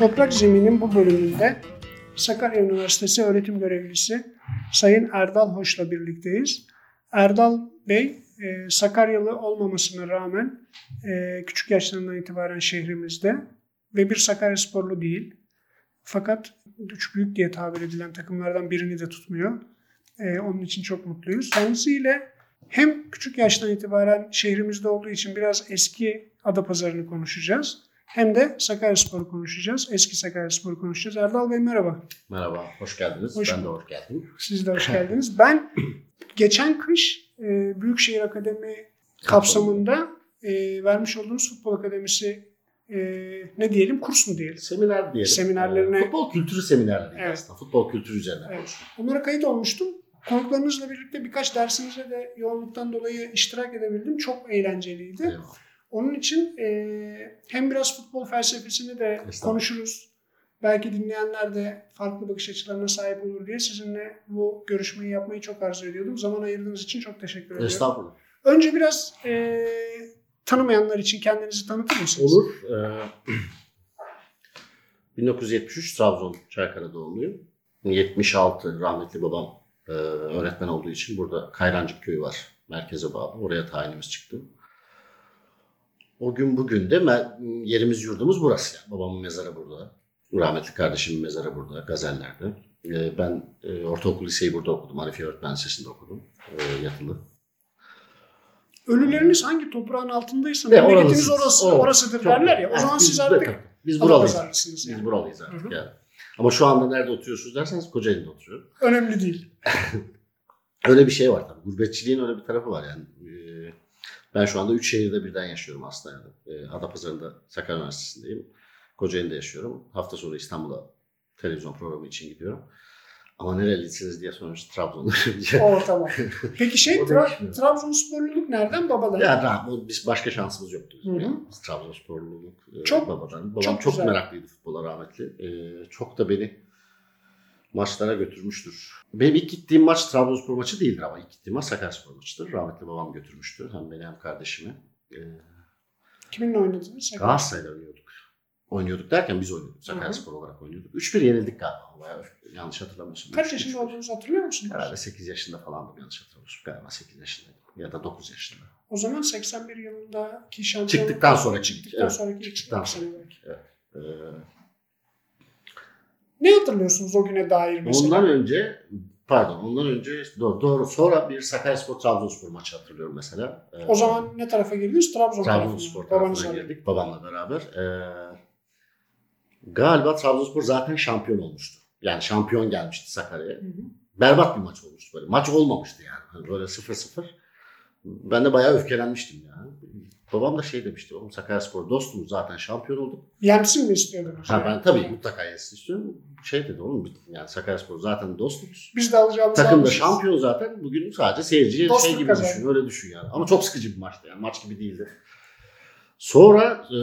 Toprak 0.00 0.32
Zemin'in 0.32 0.80
bu 0.80 0.94
bölümünde 0.94 1.56
Sakarya 2.16 2.64
Üniversitesi 2.64 3.22
öğretim 3.22 3.58
görevlisi 3.58 4.26
Sayın 4.72 5.10
Erdal 5.12 5.54
Hoş'la 5.54 5.90
birlikteyiz. 5.90 6.66
Erdal 7.12 7.60
Bey 7.88 8.22
e, 8.42 8.70
Sakaryalı 8.70 9.38
olmamasına 9.38 10.08
rağmen 10.08 10.60
e, 11.04 11.44
küçük 11.46 11.70
yaşlarından 11.70 12.16
itibaren 12.16 12.58
şehrimizde 12.58 13.36
ve 13.94 14.10
bir 14.10 14.16
Sakarya 14.16 14.56
sporlu 14.56 15.00
değil. 15.00 15.34
Fakat 16.02 16.52
üç 16.78 17.14
büyük 17.14 17.36
diye 17.36 17.50
tabir 17.50 17.80
edilen 17.80 18.12
takımlardan 18.12 18.70
birini 18.70 18.98
de 18.98 19.08
tutmuyor. 19.08 19.60
E, 20.18 20.38
onun 20.38 20.60
için 20.60 20.82
çok 20.82 21.06
mutluyuz. 21.06 21.50
Kendisiyle 21.50 22.28
hem 22.68 23.10
küçük 23.10 23.38
yaştan 23.38 23.70
itibaren 23.70 24.28
şehrimizde 24.30 24.88
olduğu 24.88 25.10
için 25.10 25.36
biraz 25.36 25.66
eski 25.70 26.32
Adapazarı'nı 26.44 27.06
konuşacağız. 27.06 27.89
Hem 28.10 28.34
de 28.34 28.56
Sakaryaspor'u 28.58 29.28
konuşacağız. 29.28 29.88
Eski 29.92 30.16
Sakaryaspor'u 30.16 30.80
konuşacağız. 30.80 31.16
Erdal 31.16 31.50
Bey 31.50 31.58
merhaba. 31.58 32.02
Merhaba, 32.28 32.64
hoş 32.78 32.98
geldiniz. 32.98 33.36
Hoş 33.36 33.52
ben 33.52 33.64
de 33.64 33.68
hoş 33.68 33.86
geldim. 33.86 34.30
Siz 34.38 34.66
de 34.66 34.70
hoş 34.72 34.86
geldiniz. 34.92 35.38
Ben 35.38 35.72
geçen 36.36 36.78
kış 36.80 37.30
e, 37.38 37.44
Büyükşehir 37.80 38.20
Akademi 38.20 38.74
kapsamında 39.26 40.08
e, 40.42 40.84
vermiş 40.84 41.16
olduğunuz 41.16 41.50
futbol 41.54 41.72
akademisi 41.78 42.48
e, 42.88 42.96
ne 43.58 43.72
diyelim 43.72 44.00
kurs 44.00 44.28
mu 44.28 44.38
diyelim? 44.38 44.58
Seminer 44.58 45.14
diyelim. 45.14 45.32
Seminerlerine- 45.32 45.98
Ee, 45.98 46.02
futbol 46.04 46.32
kültürü 46.32 46.62
seminerleri 46.62 47.20
Evet. 47.20 47.32
aslında. 47.38 47.58
Futbol 47.58 47.90
kültürü 47.92 48.18
üzerine 48.18 48.44
Evet. 48.48 48.56
konuşuyoruz. 48.58 48.86
Onlara 48.98 49.22
kayıt 49.22 49.44
olmuştum. 49.44 49.88
Konuklarınızla 50.28 50.90
birlikte 50.90 51.24
birkaç 51.24 51.56
dersinize 51.56 52.10
de 52.10 52.34
yoğunluktan 52.36 52.92
dolayı 52.92 53.30
iştirak 53.32 53.74
edebildim. 53.74 54.16
Çok 54.16 54.54
eğlenceliydi. 54.54 55.22
Eyvallah. 55.22 55.56
Onun 55.90 56.14
için 56.14 56.56
e, 56.58 57.38
hem 57.48 57.70
biraz 57.70 57.96
futbol 57.96 58.24
felsefesini 58.24 58.98
de 58.98 59.24
konuşuruz. 59.42 60.10
Belki 60.62 60.92
dinleyenler 60.92 61.54
de 61.54 61.90
farklı 61.94 62.28
bakış 62.28 62.48
açılarına 62.48 62.88
sahip 62.88 63.24
olur 63.24 63.46
diye 63.46 63.58
sizinle 63.58 64.20
bu 64.28 64.64
görüşmeyi 64.66 65.12
yapmayı 65.12 65.40
çok 65.40 65.62
arzu 65.62 65.86
ediyordum. 65.86 66.18
Zaman 66.18 66.42
ayırdığınız 66.42 66.82
için 66.82 67.00
çok 67.00 67.20
teşekkür 67.20 67.46
ediyorum. 67.46 67.66
Estağfurullah. 67.66 68.12
Önce 68.44 68.74
biraz 68.74 69.14
e, 69.24 69.66
tanımayanlar 70.44 70.98
için 70.98 71.20
kendinizi 71.20 71.66
tanıtır 71.68 72.00
mısınız? 72.00 72.32
Olur. 72.32 72.54
Ee, 75.16 75.22
1973 75.22 75.96
Trabzon 75.96 76.36
Çaykara 76.48 76.92
doğumluyum. 76.92 77.50
76 77.84 78.80
rahmetli 78.80 79.22
babam 79.22 79.60
e, 79.88 79.92
öğretmen 79.92 80.68
olduğu 80.68 80.90
için 80.90 81.16
burada 81.18 81.50
Kayrancık 81.52 82.02
köyü 82.02 82.20
var. 82.20 82.36
Merkeze 82.68 83.14
bağlı. 83.14 83.40
Oraya 83.40 83.66
tayinimiz 83.66 84.10
çıktı. 84.10 84.40
O 86.20 86.34
gün 86.34 86.56
bugün 86.56 86.90
de 86.90 87.26
yerimiz 87.64 88.02
yurdumuz 88.04 88.42
burası. 88.42 88.76
Yani. 88.76 88.90
Babamın 88.90 89.20
mezarı 89.22 89.56
burada. 89.56 89.94
Rahmetli 90.34 90.74
kardeşimin 90.74 91.22
mezarı 91.22 91.56
burada. 91.56 91.80
Gazeller'de. 91.80 92.52
E, 92.84 93.18
ben 93.18 93.56
e, 93.62 93.84
ortaokul 93.84 94.26
liseyi 94.26 94.52
burada 94.52 94.70
okudum. 94.70 94.98
Arifiye 94.98 95.28
Öğretmen 95.28 95.52
Lisesi'nde 95.52 95.88
okudum. 95.88 96.22
E, 96.58 96.84
yatılı. 96.84 97.16
Ölüleriniz 98.86 99.44
hangi 99.44 99.70
toprağın 99.70 100.08
altındaysa 100.08 100.68
memleketiniz 100.68 101.30
orası- 101.30 101.42
orası, 101.44 101.66
o. 101.66 101.78
orasıdır 101.78 102.24
derler 102.24 102.58
ya. 102.58 102.70
O 102.74 102.78
zaman 102.78 102.98
biz 102.98 103.06
siz 103.06 103.20
artık 103.20 103.60
Biz 103.86 104.00
buralıyız. 104.00 104.30
Adapazarlısınız 104.30 104.76
Biz 104.76 104.88
yani. 104.88 105.04
buralıyız 105.04 105.42
artık 105.42 105.64
Hı 105.64 105.68
hı. 105.68 105.74
yani. 105.74 105.88
Ama 106.38 106.50
şu 106.50 106.66
anda 106.66 106.86
nerede 106.96 107.10
oturuyorsunuz 107.10 107.54
derseniz 107.54 107.90
Kocaeli'de 107.90 108.30
oturuyorum. 108.30 108.70
önemli 108.80 109.20
değil. 109.20 109.50
Öyle 110.88 111.06
bir 111.06 111.12
şey 111.12 111.32
var 111.32 111.48
tabii. 111.48 111.60
Gurbetçiliğin 111.64 112.20
öyle 112.20 112.36
bir 112.40 112.44
tarafı 112.46 112.70
var 112.70 112.84
yani. 112.88 113.04
Ben 114.34 114.44
şu 114.44 114.60
anda 114.60 114.72
üç 114.72 114.90
şehirde 114.90 115.24
birden 115.24 115.44
yaşıyorum 115.44 115.84
aslında. 115.84 116.22
Ee, 116.46 116.66
Adapazarı'nda 116.66 117.34
Sakarya 117.48 117.76
Üniversitesi'ndeyim. 117.78 118.46
Kocaeli'de 118.96 119.34
yaşıyorum. 119.34 119.84
Hafta 119.92 120.16
sonu 120.16 120.36
İstanbul'a 120.36 120.90
televizyon 121.36 121.72
programı 121.72 122.06
için 122.06 122.28
gidiyorum. 122.28 122.62
Ama 123.38 123.54
nerelisiniz 123.56 124.20
diye 124.20 124.32
sormuş 124.32 124.64
Trabzon'da. 124.64 125.12
O 125.64 125.82
tamam. 125.86 126.08
Peki 126.58 126.78
şey 126.78 126.96
Tra-. 126.96 127.52
Trabzonsporluluk 127.60 128.48
nereden? 128.48 128.88
Babadan. 128.88 129.18
Ya 129.20 129.42
rahat, 129.42 129.88
biz 129.88 130.06
başka 130.06 130.30
şansımız 130.30 130.72
yoktu. 130.72 130.96
bizim 131.00 131.14
Hı 131.14 131.18
hı. 131.18 131.22
yani. 131.22 131.36
Biz 131.50 131.60
Trabzonsporluluk 131.60 132.54
e, 132.80 132.84
Çok- 132.84 133.08
babadan. 133.08 133.50
Babam 133.56 133.62
çok 133.62 133.82
çok, 133.82 133.92
güzel. 133.92 134.06
meraklıydı 134.06 134.46
futbola 134.46 134.84
rahmetli. 134.84 135.24
Ee, 135.24 135.86
çok 135.90 136.18
da 136.18 136.28
beni 136.28 136.60
maçlara 137.72 138.14
götürmüştür. 138.14 139.02
Benim 139.14 139.34
ilk 139.34 139.50
gittiğim 139.50 139.84
maç 139.84 140.06
Trabzonspor 140.06 140.56
maçı 140.56 140.80
değildir 140.80 141.02
ama 141.02 141.18
ilk 141.18 141.30
gittiğim 141.30 141.54
maç 141.54 141.64
Sakaryaspor 141.64 142.14
maçıdır. 142.14 142.52
Rahmetli 142.52 142.86
babam 142.86 143.12
götürmüştü. 143.12 143.70
Hem 143.72 143.90
beni 143.90 144.04
hem 144.04 144.18
kardeşimi. 144.18 144.76
Ee, 145.12 145.16
Kiminle 146.30 146.58
oynadınız? 146.58 147.10
Galatasaray'la 147.18 147.70
oynuyorduk. 147.70 148.10
Oynuyorduk 148.70 149.10
derken 149.10 149.40
biz 149.40 149.52
oynuyorduk. 149.52 149.84
Sakaryaspor 149.84 150.32
olarak 150.32 150.62
oynuyorduk. 150.62 150.94
3-1 150.94 151.24
yenildik 151.24 151.60
galiba. 151.60 152.00
Bayağı 152.00 152.24
yanlış 152.54 152.80
hatırlamıyorsam. 152.80 153.32
Kaç 153.32 153.46
3-1. 153.46 153.52
yaşında 153.52 153.80
olduğunuzu 153.80 154.14
hatırlıyor 154.14 154.44
musunuz? 154.44 154.72
Herhalde 154.74 154.96
8 154.96 155.28
yaşında 155.28 155.58
falandım 155.58 155.98
yanlış 155.98 156.20
hatırlamıyorsam. 156.22 156.60
Galiba 156.64 156.90
8 156.90 157.18
yaşındaydım. 157.18 157.60
Ya 157.76 157.92
da 157.92 158.04
9 158.04 158.30
yaşında. 158.30 158.64
O 158.90 158.96
zaman 158.96 159.22
81 159.22 159.76
yılındaki 159.76 160.64
şampiyonluk 160.64 161.08
Çıktıktan 161.08 161.36
sonra 161.36 161.62
çıktıktan 161.62 162.00
evet. 162.00 162.12
sonraki 162.12 162.54
Çıktıktan 162.54 162.84
belki. 163.00 163.36
Ee, 163.46 163.69
Ne 166.40 166.52
hatırlıyorsunuz 166.58 167.16
o 167.16 167.24
güne 167.24 167.50
dair 167.50 167.80
mesela? 167.80 168.06
Ondan 168.06 168.28
önce 168.30 168.82
pardon 169.28 169.56
ondan 169.64 169.86
önce 169.86 170.22
doğru, 170.40 170.60
doğru 170.60 170.86
sonra 170.86 171.30
bir 171.30 171.40
Sakaryaspor 171.40 171.94
Trabzonspor 171.94 172.48
maçı 172.48 172.76
hatırlıyorum 172.76 173.14
mesela. 173.16 173.68
Ee, 173.72 173.86
O 173.86 173.94
zaman 173.94 174.28
ne 174.36 174.48
tarafa 174.48 174.74
girdiniz? 174.74 175.12
Trabzon 175.12 175.42
Trabzonspor 175.42 176.04
tarafına. 176.04 176.34
Tarafına 176.34 176.62
girdik 176.62 176.86
babamla 176.86 177.22
beraber. 177.24 177.60
Ee, 177.60 178.38
galiba 179.66 180.16
Trabzonspor 180.16 180.62
zaten 180.62 180.96
şampiyon 180.96 181.38
olmuştu. 181.38 181.80
Yani 182.02 182.22
şampiyon 182.22 182.70
gelmişti 182.70 183.12
Sakarya'ya. 183.12 183.60
Berbat 184.20 184.56
bir 184.56 184.62
maç 184.62 184.84
olmuştu 184.84 185.18
böyle. 185.18 185.26
Maç 185.30 185.48
olmamıştı 185.48 186.02
yani. 186.02 186.20
Hani 186.28 186.48
böyle 186.48 186.64
0-0. 186.64 187.24
Ben 188.04 188.44
de 188.44 188.52
bayağı 188.52 188.74
öfkelenmiştim 188.74 189.40
yani. 189.48 189.70
Babam 190.32 190.58
da 190.58 190.62
şey 190.62 190.84
demişti. 190.84 191.14
Oğlum 191.14 191.30
Sakaryaspor 191.32 191.90
dostumuz 191.90 192.28
zaten 192.28 192.56
şampiyon 192.56 192.98
olduk. 192.98 193.24
Yensin 193.40 193.86
mi 193.86 193.92
istiyordunuz? 193.92 194.50
Ha 194.50 194.62
ben 194.66 194.82
tabii 194.82 195.08
mutlaka 195.08 195.44
yensin 195.44 195.76
istiyorum. 195.76 196.16
Şey 196.44 196.68
dedi 196.68 196.82
oğlum 196.82 197.12
yani 197.28 197.48
Sakaryaspor 197.48 198.00
zaten 198.00 198.38
dostumuz. 198.38 198.92
Biz 198.96 199.12
de 199.12 199.16
alacağımız 199.16 199.56
Takım 199.56 199.86
da 199.86 199.90
şampiyon 199.90 200.36
zaten. 200.38 200.82
Bugün 200.82 201.10
sadece 201.10 201.42
seyirciye 201.42 201.88
Dostluk 201.88 202.10
şey 202.10 202.18
gibi 202.18 202.28
kazandı. 202.28 202.48
düşün. 202.48 202.68
Öyle 202.68 202.86
düşün 202.86 203.10
yani. 203.12 203.28
Ama 203.32 203.46
çok 203.46 203.64
sıkıcı 203.64 203.92
bir 203.92 203.98
maçtı 203.98 204.28
yani. 204.28 204.40
Maç 204.40 204.64
gibi 204.64 204.78
değildi. 204.78 205.08
Sonra 206.18 206.86
e, 206.92 206.98